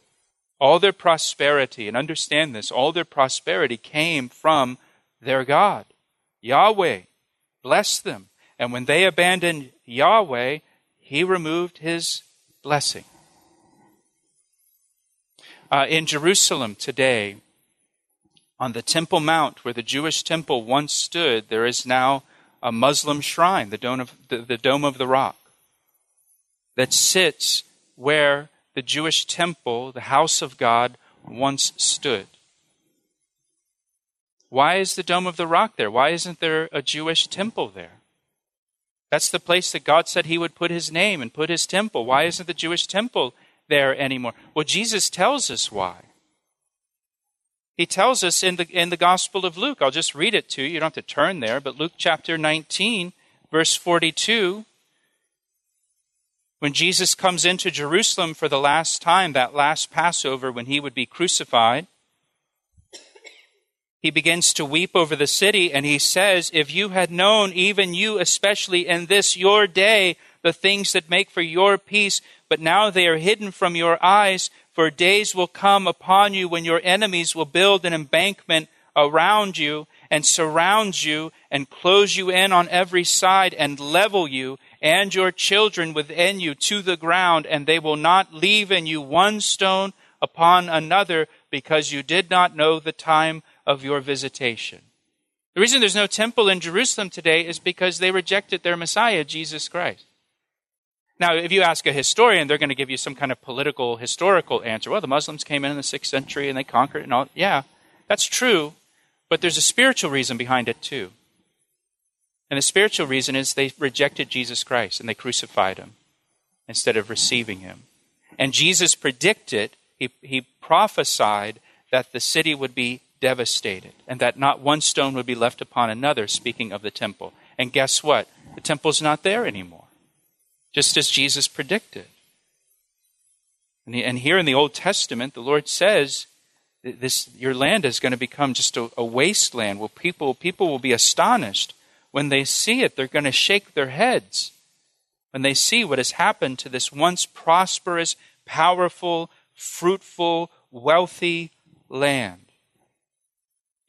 All 0.58 0.80
their 0.80 0.92
prosperity, 0.92 1.86
and 1.86 1.96
understand 1.96 2.56
this, 2.56 2.72
all 2.72 2.90
their 2.90 3.04
prosperity 3.04 3.76
came 3.76 4.28
from 4.28 4.78
their 5.22 5.44
God. 5.44 5.84
Yahweh 6.40 7.02
blessed 7.62 8.02
them. 8.02 8.30
And 8.58 8.72
when 8.72 8.86
they 8.86 9.04
abandoned 9.04 9.70
Yahweh, 9.84 10.58
He 10.98 11.22
removed 11.22 11.78
His 11.78 12.22
blessing. 12.62 13.04
Uh, 15.70 15.86
in 15.88 16.06
Jerusalem 16.06 16.74
today, 16.74 17.36
on 18.58 18.72
the 18.72 18.82
Temple 18.82 19.20
Mount, 19.20 19.64
where 19.64 19.72
the 19.72 19.82
Jewish 19.82 20.22
temple 20.22 20.64
once 20.64 20.92
stood, 20.92 21.48
there 21.48 21.64
is 21.64 21.86
now 21.86 22.24
a 22.62 22.70
Muslim 22.70 23.20
shrine, 23.20 23.70
the 23.70 23.78
Dome 23.78 24.00
of 24.00 24.12
the, 24.28 24.38
the, 24.38 24.58
Dome 24.58 24.84
of 24.84 24.98
the 24.98 25.06
Rock, 25.06 25.36
that 26.76 26.92
sits 26.92 27.64
where 27.96 28.50
the 28.74 28.82
Jewish 28.82 29.24
temple, 29.24 29.92
the 29.92 30.02
house 30.02 30.42
of 30.42 30.58
God, 30.58 30.98
once 31.26 31.72
stood. 31.76 32.26
Why 34.50 34.76
is 34.76 34.94
the 34.94 35.02
Dome 35.02 35.26
of 35.26 35.36
the 35.36 35.46
Rock 35.46 35.76
there? 35.76 35.90
Why 35.90 36.10
isn't 36.10 36.40
there 36.40 36.68
a 36.72 36.82
Jewish 36.82 37.28
temple 37.28 37.68
there? 37.68 37.99
That's 39.10 39.28
the 39.28 39.40
place 39.40 39.72
that 39.72 39.84
God 39.84 40.08
said 40.08 40.26
He 40.26 40.38
would 40.38 40.54
put 40.54 40.70
His 40.70 40.92
name 40.92 41.20
and 41.20 41.34
put 41.34 41.50
His 41.50 41.66
temple. 41.66 42.06
Why 42.06 42.24
isn't 42.24 42.46
the 42.46 42.54
Jewish 42.54 42.86
temple 42.86 43.34
there 43.68 43.96
anymore? 43.98 44.34
Well, 44.54 44.64
Jesus 44.64 45.10
tells 45.10 45.50
us 45.50 45.72
why. 45.72 45.96
He 47.76 47.86
tells 47.86 48.22
us 48.22 48.42
in 48.42 48.56
the, 48.56 48.68
in 48.68 48.90
the 48.90 48.96
Gospel 48.96 49.46
of 49.46 49.56
Luke. 49.56 49.78
I'll 49.80 49.90
just 49.90 50.14
read 50.14 50.34
it 50.34 50.48
to 50.50 50.62
you. 50.62 50.68
You 50.68 50.80
don't 50.80 50.94
have 50.94 51.04
to 51.06 51.14
turn 51.14 51.40
there, 51.40 51.60
but 51.60 51.78
Luke 51.78 51.92
chapter 51.96 52.36
19, 52.36 53.12
verse 53.50 53.74
42. 53.74 54.64
When 56.58 56.74
Jesus 56.74 57.14
comes 57.14 57.46
into 57.46 57.70
Jerusalem 57.70 58.34
for 58.34 58.48
the 58.48 58.60
last 58.60 59.00
time, 59.00 59.32
that 59.32 59.54
last 59.54 59.90
Passover 59.90 60.52
when 60.52 60.66
he 60.66 60.78
would 60.78 60.92
be 60.92 61.06
crucified, 61.06 61.86
he 64.00 64.10
begins 64.10 64.54
to 64.54 64.64
weep 64.64 64.92
over 64.94 65.14
the 65.14 65.26
city 65.26 65.72
and 65.72 65.84
he 65.84 65.98
says, 65.98 66.50
If 66.54 66.74
you 66.74 66.88
had 66.88 67.10
known, 67.10 67.52
even 67.52 67.92
you 67.92 68.18
especially 68.18 68.88
in 68.88 69.06
this 69.06 69.36
your 69.36 69.66
day, 69.66 70.16
the 70.42 70.54
things 70.54 70.94
that 70.94 71.10
make 71.10 71.30
for 71.30 71.42
your 71.42 71.76
peace, 71.76 72.22
but 72.48 72.60
now 72.60 72.88
they 72.88 73.06
are 73.06 73.18
hidden 73.18 73.50
from 73.50 73.76
your 73.76 74.02
eyes, 74.02 74.48
for 74.72 74.90
days 74.90 75.34
will 75.34 75.46
come 75.46 75.86
upon 75.86 76.32
you 76.32 76.48
when 76.48 76.64
your 76.64 76.80
enemies 76.82 77.36
will 77.36 77.44
build 77.44 77.84
an 77.84 77.92
embankment 77.92 78.68
around 78.96 79.58
you 79.58 79.86
and 80.10 80.24
surround 80.24 81.04
you 81.04 81.30
and 81.50 81.68
close 81.68 82.16
you 82.16 82.30
in 82.30 82.52
on 82.52 82.68
every 82.70 83.04
side 83.04 83.54
and 83.54 83.78
level 83.78 84.26
you 84.26 84.58
and 84.80 85.14
your 85.14 85.30
children 85.30 85.92
within 85.92 86.40
you 86.40 86.54
to 86.54 86.80
the 86.80 86.96
ground, 86.96 87.46
and 87.46 87.66
they 87.66 87.78
will 87.78 87.96
not 87.96 88.32
leave 88.32 88.72
in 88.72 88.86
you 88.86 89.00
one 89.00 89.40
stone 89.40 89.92
upon 90.22 90.68
another 90.68 91.28
because 91.50 91.92
you 91.92 92.02
did 92.02 92.30
not 92.30 92.56
know 92.56 92.80
the 92.80 92.92
time 92.92 93.42
of 93.70 93.84
your 93.84 94.00
visitation. 94.00 94.80
The 95.54 95.60
reason 95.60 95.80
there's 95.80 95.94
no 95.94 96.08
temple 96.08 96.48
in 96.48 96.58
Jerusalem 96.58 97.08
today 97.08 97.46
is 97.46 97.60
because 97.60 97.98
they 97.98 98.10
rejected 98.10 98.62
their 98.62 98.76
Messiah, 98.76 99.22
Jesus 99.22 99.68
Christ. 99.68 100.04
Now, 101.20 101.36
if 101.36 101.52
you 101.52 101.62
ask 101.62 101.86
a 101.86 101.92
historian, 101.92 102.48
they're 102.48 102.58
going 102.58 102.70
to 102.70 102.74
give 102.74 102.90
you 102.90 102.96
some 102.96 103.14
kind 103.14 103.30
of 103.30 103.40
political, 103.42 103.98
historical 103.98 104.62
answer. 104.64 104.90
Well, 104.90 105.00
the 105.00 105.06
Muslims 105.06 105.44
came 105.44 105.64
in 105.64 105.70
in 105.70 105.76
the 105.76 105.82
6th 105.82 106.06
century 106.06 106.48
and 106.48 106.58
they 106.58 106.64
conquered 106.64 107.04
and 107.04 107.12
all. 107.12 107.28
Yeah, 107.34 107.62
that's 108.08 108.24
true, 108.24 108.74
but 109.28 109.40
there's 109.40 109.58
a 109.58 109.62
spiritual 109.62 110.10
reason 110.10 110.36
behind 110.36 110.68
it 110.68 110.82
too. 110.82 111.10
And 112.50 112.58
the 112.58 112.62
spiritual 112.62 113.06
reason 113.06 113.36
is 113.36 113.54
they 113.54 113.72
rejected 113.78 114.30
Jesus 114.30 114.64
Christ 114.64 114.98
and 114.98 115.08
they 115.08 115.14
crucified 115.14 115.78
him 115.78 115.92
instead 116.66 116.96
of 116.96 117.10
receiving 117.10 117.60
him. 117.60 117.84
And 118.36 118.52
Jesus 118.52 118.96
predicted, 118.96 119.76
he, 119.96 120.10
he 120.22 120.46
prophesied 120.60 121.60
that 121.92 122.12
the 122.12 122.20
city 122.20 122.54
would 122.54 122.74
be 122.74 123.00
devastated 123.20 123.92
and 124.06 124.20
that 124.20 124.38
not 124.38 124.60
one 124.60 124.80
stone 124.80 125.14
would 125.14 125.26
be 125.26 125.34
left 125.34 125.60
upon 125.60 125.90
another, 125.90 126.26
speaking 126.26 126.72
of 126.72 126.82
the 126.82 126.90
temple. 126.90 127.32
And 127.58 127.72
guess 127.72 128.02
what? 128.02 128.28
The 128.54 128.60
temple's 128.60 129.02
not 129.02 129.22
there 129.22 129.46
anymore, 129.46 129.84
just 130.72 130.96
as 130.96 131.08
Jesus 131.08 131.48
predicted. 131.48 132.06
And, 133.86 133.94
and 133.94 134.18
here 134.18 134.38
in 134.38 134.46
the 134.46 134.54
Old 134.54 134.74
Testament, 134.74 135.34
the 135.34 135.42
Lord 135.42 135.68
says, 135.68 136.26
this, 136.82 137.28
your 137.36 137.54
land 137.54 137.84
is 137.84 138.00
going 138.00 138.12
to 138.12 138.18
become 138.18 138.54
just 138.54 138.76
a, 138.76 138.90
a 138.96 139.04
wasteland 139.04 139.78
where 139.78 139.88
people, 139.88 140.34
people 140.34 140.68
will 140.68 140.78
be 140.78 140.92
astonished. 140.92 141.74
When 142.10 142.30
they 142.30 142.44
see 142.44 142.82
it, 142.82 142.96
they're 142.96 143.06
going 143.06 143.24
to 143.24 143.32
shake 143.32 143.74
their 143.74 143.90
heads. 143.90 144.52
When 145.32 145.42
they 145.42 145.54
see 145.54 145.84
what 145.84 145.98
has 145.98 146.12
happened 146.12 146.58
to 146.60 146.68
this 146.68 146.90
once 146.90 147.26
prosperous, 147.26 148.16
powerful, 148.46 149.30
fruitful, 149.54 150.50
wealthy 150.70 151.50
land. 151.88 152.49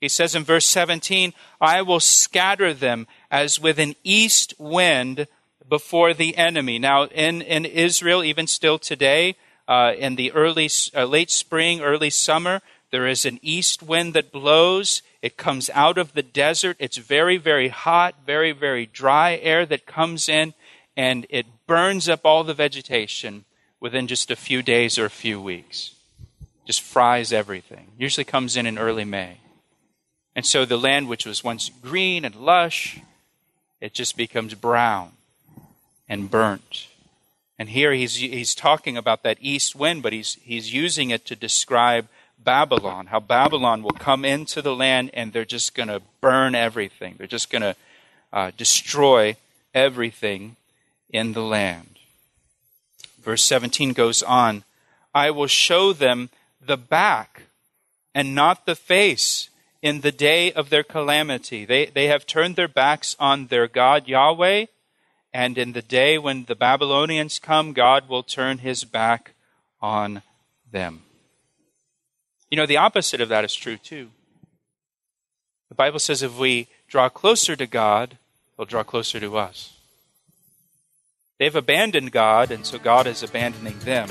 He 0.01 0.09
says 0.09 0.33
in 0.33 0.43
verse 0.43 0.65
17, 0.65 1.31
I 1.61 1.83
will 1.83 1.99
scatter 1.99 2.73
them 2.73 3.05
as 3.29 3.59
with 3.59 3.77
an 3.77 3.95
east 4.03 4.55
wind 4.57 5.27
before 5.69 6.15
the 6.15 6.35
enemy. 6.35 6.79
Now, 6.79 7.05
in, 7.05 7.43
in 7.43 7.65
Israel, 7.65 8.23
even 8.23 8.47
still 8.47 8.79
today, 8.79 9.35
uh, 9.67 9.93
in 9.95 10.15
the 10.15 10.31
early, 10.31 10.69
uh, 10.95 11.05
late 11.05 11.29
spring, 11.29 11.81
early 11.81 12.09
summer, 12.09 12.61
there 12.89 13.07
is 13.07 13.25
an 13.25 13.39
east 13.43 13.83
wind 13.83 14.15
that 14.15 14.31
blows. 14.31 15.03
It 15.21 15.37
comes 15.37 15.69
out 15.69 15.99
of 15.99 16.13
the 16.13 16.23
desert. 16.23 16.77
It's 16.79 16.97
very, 16.97 17.37
very 17.37 17.69
hot, 17.69 18.15
very, 18.25 18.51
very 18.51 18.87
dry 18.87 19.39
air 19.41 19.67
that 19.67 19.85
comes 19.85 20.27
in, 20.27 20.55
and 20.97 21.27
it 21.29 21.45
burns 21.67 22.09
up 22.09 22.21
all 22.25 22.43
the 22.43 22.55
vegetation 22.55 23.45
within 23.79 24.07
just 24.07 24.31
a 24.31 24.35
few 24.35 24.63
days 24.63 24.97
or 24.97 25.05
a 25.05 25.11
few 25.11 25.39
weeks. 25.39 25.93
Just 26.65 26.81
fries 26.81 27.31
everything. 27.31 27.91
Usually 27.99 28.25
comes 28.25 28.57
in 28.57 28.65
in 28.65 28.79
early 28.79 29.05
May. 29.05 29.37
And 30.35 30.45
so 30.45 30.65
the 30.65 30.77
land 30.77 31.09
which 31.09 31.25
was 31.25 31.43
once 31.43 31.69
green 31.81 32.23
and 32.23 32.35
lush, 32.35 32.99
it 33.79 33.93
just 33.93 34.15
becomes 34.15 34.53
brown 34.53 35.11
and 36.07 36.31
burnt. 36.31 36.87
And 37.59 37.69
here 37.69 37.93
he's, 37.93 38.15
he's 38.15 38.55
talking 38.55 38.97
about 38.97 39.23
that 39.23 39.37
east 39.39 39.75
wind, 39.75 40.01
but 40.01 40.13
he's, 40.13 40.33
he's 40.43 40.73
using 40.73 41.09
it 41.09 41.25
to 41.25 41.35
describe 41.35 42.07
Babylon, 42.43 43.07
how 43.07 43.19
Babylon 43.19 43.83
will 43.83 43.91
come 43.91 44.25
into 44.25 44.61
the 44.61 44.75
land 44.75 45.11
and 45.13 45.31
they're 45.31 45.45
just 45.45 45.75
going 45.75 45.89
to 45.89 46.01
burn 46.21 46.55
everything. 46.55 47.15
They're 47.17 47.27
just 47.27 47.51
going 47.51 47.61
to 47.61 47.75
uh, 48.33 48.51
destroy 48.57 49.35
everything 49.73 50.55
in 51.09 51.33
the 51.33 51.43
land. 51.43 51.99
Verse 53.21 53.43
17 53.43 53.93
goes 53.93 54.23
on 54.23 54.63
I 55.13 55.29
will 55.29 55.47
show 55.47 55.93
them 55.93 56.29
the 56.59 56.77
back 56.77 57.43
and 58.15 58.33
not 58.33 58.65
the 58.65 58.75
face 58.75 59.49
in 59.81 60.01
the 60.01 60.11
day 60.11 60.51
of 60.51 60.69
their 60.69 60.83
calamity. 60.83 61.65
They, 61.65 61.87
they 61.87 62.07
have 62.07 62.25
turned 62.25 62.55
their 62.55 62.67
backs 62.67 63.15
on 63.19 63.47
their 63.47 63.67
God 63.67 64.07
Yahweh, 64.07 64.65
and 65.33 65.57
in 65.57 65.73
the 65.73 65.81
day 65.81 66.17
when 66.17 66.45
the 66.45 66.55
Babylonians 66.55 67.39
come, 67.39 67.73
God 67.73 68.07
will 68.07 68.23
turn 68.23 68.59
his 68.59 68.83
back 68.83 69.31
on 69.81 70.21
them. 70.71 71.01
You 72.49 72.57
know, 72.57 72.65
the 72.65 72.77
opposite 72.77 73.21
of 73.21 73.29
that 73.29 73.45
is 73.45 73.55
true 73.55 73.77
too. 73.77 74.09
The 75.69 75.75
Bible 75.75 75.99
says 75.99 76.21
if 76.21 76.37
we 76.37 76.67
draw 76.87 77.07
closer 77.07 77.55
to 77.55 77.65
God, 77.65 78.17
he'll 78.57 78.65
draw 78.65 78.83
closer 78.83 79.19
to 79.21 79.37
us. 79.37 79.73
They've 81.39 81.55
abandoned 81.55 82.11
God, 82.11 82.51
and 82.51 82.65
so 82.65 82.77
God 82.77 83.07
is 83.07 83.23
abandoning 83.23 83.79
them. 83.79 84.09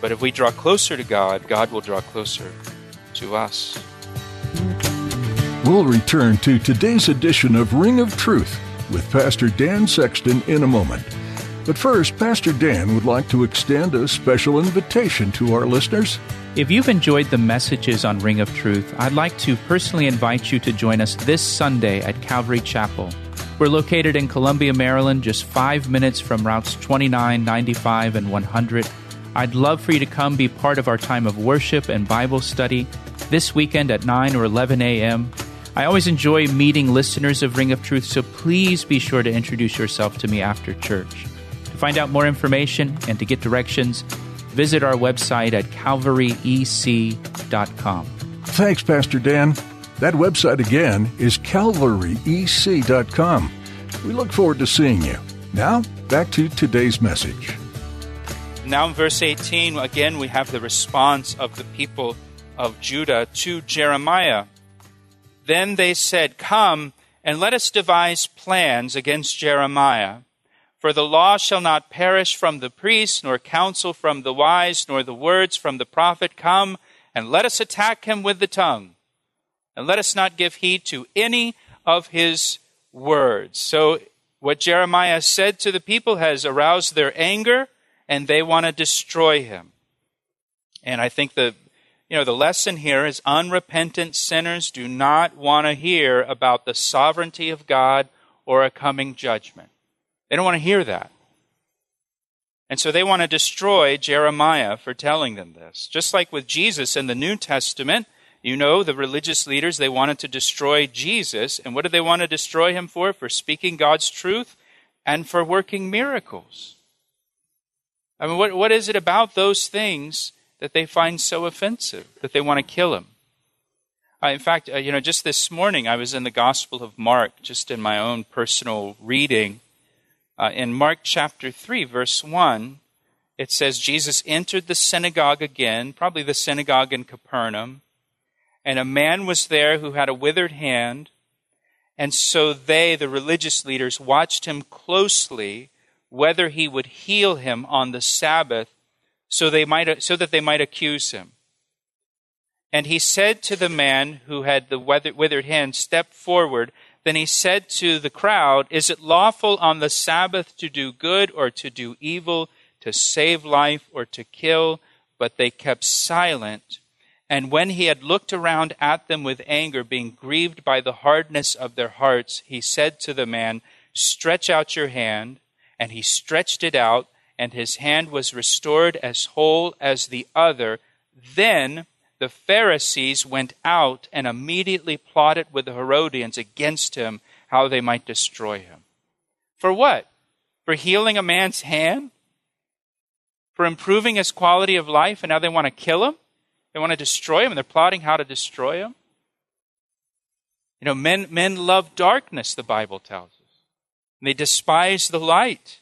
But 0.00 0.10
if 0.10 0.20
we 0.20 0.32
draw 0.32 0.50
closer 0.50 0.96
to 0.96 1.04
God, 1.04 1.46
God 1.46 1.70
will 1.70 1.82
draw 1.82 2.00
closer 2.00 2.50
to 3.14 3.36
us. 3.36 3.78
We'll 5.64 5.84
return 5.84 6.38
to 6.38 6.58
today's 6.58 7.08
edition 7.08 7.54
of 7.54 7.72
Ring 7.72 8.00
of 8.00 8.16
Truth 8.16 8.58
with 8.90 9.08
Pastor 9.12 9.48
Dan 9.48 9.86
Sexton 9.86 10.42
in 10.48 10.64
a 10.64 10.66
moment. 10.66 11.04
But 11.64 11.78
first, 11.78 12.16
Pastor 12.16 12.52
Dan 12.52 12.96
would 12.96 13.04
like 13.04 13.28
to 13.28 13.44
extend 13.44 13.94
a 13.94 14.08
special 14.08 14.58
invitation 14.58 15.30
to 15.32 15.54
our 15.54 15.64
listeners. 15.64 16.18
If 16.56 16.68
you've 16.68 16.88
enjoyed 16.88 17.26
the 17.26 17.38
messages 17.38 18.04
on 18.04 18.18
Ring 18.18 18.40
of 18.40 18.52
Truth, 18.56 18.92
I'd 18.98 19.12
like 19.12 19.38
to 19.38 19.54
personally 19.54 20.08
invite 20.08 20.50
you 20.50 20.58
to 20.58 20.72
join 20.72 21.00
us 21.00 21.14
this 21.14 21.40
Sunday 21.40 22.00
at 22.00 22.20
Calvary 22.22 22.60
Chapel. 22.60 23.10
We're 23.60 23.68
located 23.68 24.16
in 24.16 24.26
Columbia, 24.26 24.74
Maryland, 24.74 25.22
just 25.22 25.44
five 25.44 25.88
minutes 25.88 26.18
from 26.18 26.44
routes 26.44 26.74
29, 26.74 27.44
95, 27.44 28.16
and 28.16 28.32
100. 28.32 28.88
I'd 29.36 29.54
love 29.54 29.80
for 29.80 29.92
you 29.92 30.00
to 30.00 30.06
come 30.06 30.34
be 30.34 30.48
part 30.48 30.78
of 30.78 30.88
our 30.88 30.98
time 30.98 31.24
of 31.24 31.38
worship 31.38 31.88
and 31.88 32.08
Bible 32.08 32.40
study 32.40 32.88
this 33.30 33.54
weekend 33.54 33.92
at 33.92 34.04
9 34.04 34.34
or 34.34 34.44
11 34.44 34.82
a.m. 34.82 35.30
I 35.74 35.86
always 35.86 36.06
enjoy 36.06 36.48
meeting 36.48 36.92
listeners 36.92 37.42
of 37.42 37.56
Ring 37.56 37.72
of 37.72 37.82
Truth, 37.82 38.04
so 38.04 38.22
please 38.22 38.84
be 38.84 38.98
sure 38.98 39.22
to 39.22 39.32
introduce 39.32 39.78
yourself 39.78 40.18
to 40.18 40.28
me 40.28 40.42
after 40.42 40.74
church. 40.74 41.24
To 41.64 41.70
find 41.78 41.96
out 41.96 42.10
more 42.10 42.26
information 42.26 42.98
and 43.08 43.18
to 43.18 43.24
get 43.24 43.40
directions, 43.40 44.02
visit 44.52 44.82
our 44.82 44.92
website 44.94 45.54
at 45.54 45.64
calvaryec.com. 45.66 48.06
Thanks, 48.44 48.82
Pastor 48.82 49.18
Dan. 49.18 49.54
That 50.00 50.12
website 50.14 50.58
again 50.58 51.10
is 51.18 51.38
calvaryec.com. 51.38 53.50
We 54.04 54.12
look 54.12 54.32
forward 54.32 54.58
to 54.58 54.66
seeing 54.66 55.00
you. 55.02 55.16
Now, 55.54 55.80
back 56.08 56.30
to 56.32 56.50
today's 56.50 57.00
message. 57.00 57.56
Now, 58.66 58.88
in 58.88 58.94
verse 58.94 59.22
18, 59.22 59.78
again, 59.78 60.18
we 60.18 60.28
have 60.28 60.50
the 60.50 60.60
response 60.60 61.34
of 61.38 61.56
the 61.56 61.64
people 61.64 62.14
of 62.58 62.78
Judah 62.80 63.26
to 63.34 63.60
Jeremiah. 63.62 64.44
Then 65.44 65.76
they 65.76 65.94
said, 65.94 66.38
Come 66.38 66.92
and 67.24 67.38
let 67.38 67.54
us 67.54 67.70
devise 67.70 68.26
plans 68.26 68.96
against 68.96 69.38
Jeremiah. 69.38 70.18
For 70.78 70.92
the 70.92 71.04
law 71.04 71.36
shall 71.36 71.60
not 71.60 71.90
perish 71.90 72.34
from 72.34 72.58
the 72.58 72.70
priest, 72.70 73.22
nor 73.22 73.38
counsel 73.38 73.92
from 73.92 74.22
the 74.22 74.34
wise, 74.34 74.88
nor 74.88 75.02
the 75.02 75.14
words 75.14 75.56
from 75.56 75.78
the 75.78 75.86
prophet. 75.86 76.36
Come 76.36 76.76
and 77.14 77.30
let 77.30 77.44
us 77.44 77.60
attack 77.60 78.04
him 78.04 78.22
with 78.22 78.40
the 78.40 78.48
tongue. 78.48 78.96
And 79.76 79.86
let 79.86 79.98
us 79.98 80.16
not 80.16 80.36
give 80.36 80.56
heed 80.56 80.84
to 80.86 81.06
any 81.14 81.54
of 81.86 82.08
his 82.08 82.58
words. 82.92 83.58
So, 83.60 84.00
what 84.40 84.58
Jeremiah 84.58 85.22
said 85.22 85.60
to 85.60 85.70
the 85.70 85.80
people 85.80 86.16
has 86.16 86.44
aroused 86.44 86.94
their 86.94 87.12
anger, 87.14 87.68
and 88.08 88.26
they 88.26 88.42
want 88.42 88.66
to 88.66 88.72
destroy 88.72 89.44
him. 89.44 89.72
And 90.82 91.00
I 91.00 91.08
think 91.08 91.34
the 91.34 91.54
you 92.12 92.18
know, 92.18 92.24
the 92.24 92.34
lesson 92.34 92.76
here 92.76 93.06
is 93.06 93.22
unrepentant 93.24 94.14
sinners 94.14 94.70
do 94.70 94.86
not 94.86 95.34
want 95.34 95.66
to 95.66 95.72
hear 95.72 96.20
about 96.20 96.66
the 96.66 96.74
sovereignty 96.74 97.48
of 97.48 97.66
God 97.66 98.06
or 98.44 98.62
a 98.62 98.70
coming 98.70 99.14
judgment. 99.14 99.70
They 100.28 100.36
don't 100.36 100.44
want 100.44 100.56
to 100.56 100.62
hear 100.62 100.84
that. 100.84 101.10
And 102.68 102.78
so 102.78 102.92
they 102.92 103.02
want 103.02 103.22
to 103.22 103.28
destroy 103.28 103.96
Jeremiah 103.96 104.76
for 104.76 104.92
telling 104.92 105.36
them 105.36 105.54
this. 105.54 105.88
Just 105.90 106.12
like 106.12 106.30
with 106.30 106.46
Jesus 106.46 106.98
in 106.98 107.06
the 107.06 107.14
New 107.14 107.34
Testament, 107.34 108.06
you 108.42 108.58
know, 108.58 108.82
the 108.82 108.94
religious 108.94 109.46
leaders, 109.46 109.78
they 109.78 109.88
wanted 109.88 110.18
to 110.18 110.28
destroy 110.28 110.86
Jesus. 110.86 111.60
And 111.60 111.74
what 111.74 111.80
did 111.80 111.92
they 111.92 112.02
want 112.02 112.20
to 112.20 112.28
destroy 112.28 112.74
him 112.74 112.88
for? 112.88 113.14
For 113.14 113.30
speaking 113.30 113.78
God's 113.78 114.10
truth 114.10 114.54
and 115.06 115.26
for 115.26 115.42
working 115.42 115.88
miracles. 115.88 116.76
I 118.20 118.26
mean, 118.26 118.36
what, 118.36 118.52
what 118.52 118.70
is 118.70 118.90
it 118.90 118.96
about 118.96 119.34
those 119.34 119.66
things 119.66 120.32
that 120.62 120.74
they 120.74 120.86
find 120.86 121.20
so 121.20 121.44
offensive 121.46 122.06
that 122.20 122.32
they 122.32 122.40
want 122.40 122.56
to 122.56 122.62
kill 122.62 122.94
him. 122.94 123.06
Uh, 124.22 124.28
in 124.28 124.38
fact, 124.38 124.70
uh, 124.72 124.76
you 124.76 124.92
know, 124.92 125.00
just 125.00 125.24
this 125.24 125.50
morning 125.50 125.88
I 125.88 125.96
was 125.96 126.14
in 126.14 126.22
the 126.22 126.30
Gospel 126.30 126.84
of 126.84 126.96
Mark, 126.96 127.42
just 127.42 127.68
in 127.68 127.82
my 127.82 127.98
own 127.98 128.22
personal 128.22 128.96
reading. 129.00 129.58
Uh, 130.38 130.52
in 130.54 130.72
Mark 130.72 131.00
chapter 131.02 131.50
3, 131.50 131.82
verse 131.82 132.22
1, 132.22 132.78
it 133.36 133.50
says 133.50 133.80
Jesus 133.80 134.22
entered 134.24 134.68
the 134.68 134.76
synagogue 134.76 135.42
again, 135.42 135.92
probably 135.92 136.22
the 136.22 136.32
synagogue 136.32 136.92
in 136.92 137.02
Capernaum, 137.02 137.80
and 138.64 138.78
a 138.78 138.84
man 138.84 139.26
was 139.26 139.48
there 139.48 139.80
who 139.80 139.92
had 139.92 140.08
a 140.08 140.14
withered 140.14 140.52
hand. 140.52 141.10
And 141.98 142.14
so 142.14 142.52
they, 142.52 142.94
the 142.94 143.08
religious 143.08 143.64
leaders, 143.64 143.98
watched 143.98 144.44
him 144.44 144.62
closely 144.62 145.70
whether 146.08 146.50
he 146.50 146.68
would 146.68 146.86
heal 146.86 147.34
him 147.34 147.66
on 147.66 147.90
the 147.90 148.00
Sabbath 148.00 148.71
so, 149.32 149.48
they 149.48 149.64
might, 149.64 150.02
so 150.02 150.14
that 150.14 150.30
they 150.30 150.42
might 150.42 150.60
accuse 150.60 151.10
him. 151.10 151.32
And 152.70 152.86
he 152.86 152.98
said 152.98 153.42
to 153.44 153.56
the 153.56 153.70
man 153.70 154.20
who 154.26 154.42
had 154.42 154.68
the 154.68 154.78
withered 154.78 155.46
hand, 155.46 155.74
Step 155.74 156.12
forward. 156.12 156.70
Then 157.02 157.16
he 157.16 157.24
said 157.24 157.70
to 157.70 157.98
the 157.98 158.10
crowd, 158.10 158.66
Is 158.68 158.90
it 158.90 159.00
lawful 159.00 159.56
on 159.56 159.78
the 159.78 159.88
Sabbath 159.88 160.54
to 160.58 160.68
do 160.68 160.92
good 160.92 161.30
or 161.30 161.50
to 161.50 161.70
do 161.70 161.96
evil, 161.98 162.50
to 162.82 162.92
save 162.92 163.42
life 163.42 163.88
or 163.90 164.04
to 164.04 164.22
kill? 164.22 164.80
But 165.18 165.38
they 165.38 165.50
kept 165.50 165.84
silent. 165.84 166.80
And 167.30 167.50
when 167.50 167.70
he 167.70 167.86
had 167.86 168.02
looked 168.02 168.34
around 168.34 168.74
at 168.82 169.08
them 169.08 169.24
with 169.24 169.40
anger, 169.46 169.82
being 169.82 170.10
grieved 170.10 170.62
by 170.62 170.82
the 170.82 170.92
hardness 170.92 171.54
of 171.54 171.74
their 171.74 171.88
hearts, 171.88 172.42
he 172.44 172.60
said 172.60 173.00
to 173.00 173.14
the 173.14 173.24
man, 173.24 173.62
Stretch 173.94 174.50
out 174.50 174.76
your 174.76 174.88
hand. 174.88 175.40
And 175.78 175.90
he 175.90 176.02
stretched 176.02 176.62
it 176.62 176.74
out 176.74 177.08
and 177.42 177.54
his 177.54 177.76
hand 177.76 178.08
was 178.12 178.32
restored 178.32 178.94
as 179.02 179.24
whole 179.24 179.74
as 179.80 180.06
the 180.06 180.28
other. 180.32 180.78
Then 181.34 181.86
the 182.20 182.28
Pharisees 182.28 183.26
went 183.26 183.54
out 183.64 184.06
and 184.12 184.28
immediately 184.28 184.96
plotted 184.96 185.48
with 185.50 185.64
the 185.64 185.72
Herodians 185.72 186.38
against 186.38 186.94
him 186.94 187.20
how 187.48 187.66
they 187.66 187.80
might 187.80 188.06
destroy 188.06 188.60
him. 188.60 188.84
For 189.58 189.72
what? 189.72 190.08
For 190.64 190.74
healing 190.74 191.18
a 191.18 191.22
man's 191.22 191.62
hand? 191.62 192.12
For 193.54 193.64
improving 193.64 194.14
his 194.14 194.30
quality 194.30 194.76
of 194.76 194.86
life, 194.86 195.24
and 195.24 195.30
now 195.30 195.40
they 195.40 195.48
want 195.48 195.64
to 195.64 195.72
kill 195.72 196.04
him? 196.04 196.14
They 196.72 196.78
want 196.78 196.92
to 196.92 196.96
destroy 196.96 197.40
him, 197.40 197.50
and 197.50 197.56
they're 197.56 197.64
plotting 197.64 198.02
how 198.02 198.16
to 198.16 198.24
destroy 198.24 198.76
him? 198.76 198.94
You 200.80 200.84
know, 200.84 200.94
men, 200.94 201.26
men 201.28 201.56
love 201.56 201.96
darkness, 201.96 202.54
the 202.54 202.62
Bible 202.62 203.00
tells 203.00 203.30
us. 203.30 203.62
And 204.20 204.28
they 204.28 204.32
despise 204.32 205.08
the 205.08 205.18
light. 205.18 205.80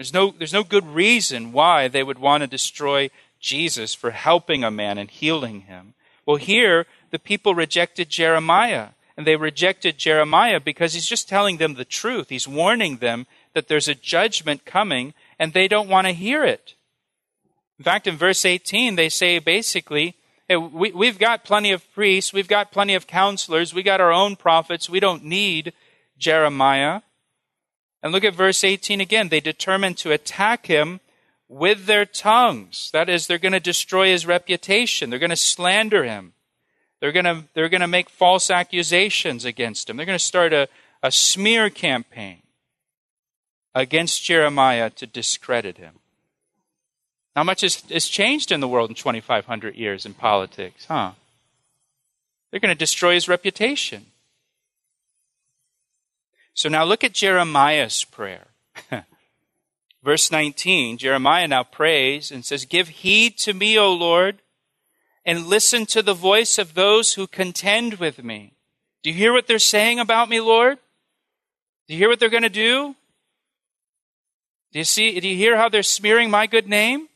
There's 0.00 0.14
no, 0.14 0.32
there's 0.38 0.54
no 0.54 0.64
good 0.64 0.86
reason 0.86 1.52
why 1.52 1.86
they 1.86 2.02
would 2.02 2.18
want 2.18 2.40
to 2.40 2.46
destroy 2.46 3.10
Jesus 3.38 3.92
for 3.92 4.12
helping 4.12 4.64
a 4.64 4.70
man 4.70 4.96
and 4.96 5.10
healing 5.10 5.60
him. 5.60 5.92
Well, 6.24 6.38
here, 6.38 6.86
the 7.10 7.18
people 7.18 7.54
rejected 7.54 8.08
Jeremiah. 8.08 8.92
And 9.14 9.26
they 9.26 9.36
rejected 9.36 9.98
Jeremiah 9.98 10.58
because 10.58 10.94
he's 10.94 11.04
just 11.04 11.28
telling 11.28 11.58
them 11.58 11.74
the 11.74 11.84
truth. 11.84 12.30
He's 12.30 12.48
warning 12.48 12.96
them 12.96 13.26
that 13.52 13.68
there's 13.68 13.88
a 13.88 13.94
judgment 13.94 14.64
coming, 14.64 15.12
and 15.38 15.52
they 15.52 15.68
don't 15.68 15.90
want 15.90 16.06
to 16.06 16.14
hear 16.14 16.46
it. 16.46 16.76
In 17.78 17.84
fact, 17.84 18.06
in 18.06 18.16
verse 18.16 18.46
18, 18.46 18.96
they 18.96 19.10
say 19.10 19.38
basically, 19.38 20.16
hey, 20.48 20.56
we, 20.56 20.92
we've 20.92 21.18
got 21.18 21.44
plenty 21.44 21.72
of 21.72 21.92
priests, 21.92 22.32
we've 22.32 22.48
got 22.48 22.72
plenty 22.72 22.94
of 22.94 23.06
counselors, 23.06 23.74
we 23.74 23.82
got 23.82 24.00
our 24.00 24.12
own 24.12 24.34
prophets, 24.34 24.88
we 24.88 24.98
don't 24.98 25.26
need 25.26 25.74
Jeremiah. 26.16 27.02
And 28.02 28.12
look 28.12 28.24
at 28.24 28.34
verse 28.34 28.64
18 28.64 29.00
again. 29.00 29.28
They 29.28 29.40
determined 29.40 29.98
to 29.98 30.12
attack 30.12 30.66
him 30.66 31.00
with 31.48 31.86
their 31.86 32.06
tongues. 32.06 32.90
That 32.92 33.08
is, 33.08 33.26
they're 33.26 33.38
going 33.38 33.52
to 33.52 33.60
destroy 33.60 34.08
his 34.08 34.24
reputation. 34.24 35.10
They're 35.10 35.18
going 35.18 35.30
to 35.30 35.36
slander 35.36 36.04
him. 36.04 36.32
They're 37.00 37.12
going 37.12 37.24
to, 37.24 37.44
they're 37.54 37.68
going 37.68 37.80
to 37.80 37.88
make 37.88 38.08
false 38.08 38.50
accusations 38.50 39.44
against 39.44 39.88
him. 39.88 39.96
They're 39.96 40.06
going 40.06 40.18
to 40.18 40.24
start 40.24 40.52
a, 40.52 40.68
a 41.02 41.10
smear 41.10 41.70
campaign 41.70 42.42
against 43.74 44.22
Jeremiah 44.22 44.90
to 44.90 45.06
discredit 45.06 45.78
him. 45.78 45.94
How 47.34 47.44
much 47.44 47.62
has, 47.62 47.82
has 47.90 48.06
changed 48.06 48.52
in 48.52 48.60
the 48.60 48.68
world 48.68 48.90
in 48.90 48.96
2,500 48.96 49.74
years 49.74 50.04
in 50.04 50.14
politics, 50.14 50.86
huh? 50.86 51.12
They're 52.50 52.60
going 52.60 52.74
to 52.74 52.78
destroy 52.78 53.14
his 53.14 53.28
reputation. 53.28 54.06
So 56.60 56.68
now 56.68 56.84
look 56.84 57.02
at 57.02 57.14
Jeremiah's 57.14 58.04
prayer. 58.04 58.48
Verse 60.04 60.30
19, 60.30 60.98
Jeremiah 60.98 61.48
now 61.48 61.64
prays 61.64 62.30
and 62.30 62.44
says, 62.44 62.66
Give 62.66 62.88
heed 62.88 63.38
to 63.38 63.54
me, 63.54 63.78
O 63.78 63.90
Lord, 63.90 64.42
and 65.24 65.46
listen 65.46 65.86
to 65.86 66.02
the 66.02 66.12
voice 66.12 66.58
of 66.58 66.74
those 66.74 67.14
who 67.14 67.26
contend 67.26 67.94
with 67.94 68.22
me. 68.22 68.52
Do 69.02 69.08
you 69.08 69.16
hear 69.16 69.32
what 69.32 69.46
they're 69.46 69.58
saying 69.58 70.00
about 70.00 70.28
me, 70.28 70.38
Lord? 70.38 70.76
Do 71.88 71.94
you 71.94 71.98
hear 71.98 72.10
what 72.10 72.20
they're 72.20 72.28
going 72.28 72.42
to 72.42 72.50
do? 72.50 72.94
Do 74.72 74.80
you 74.80 74.84
see, 74.84 75.18
do 75.18 75.28
you 75.28 75.36
hear 75.36 75.56
how 75.56 75.70
they're 75.70 75.82
smearing 75.82 76.28
my 76.28 76.46
good 76.46 76.68
name? 76.68 77.08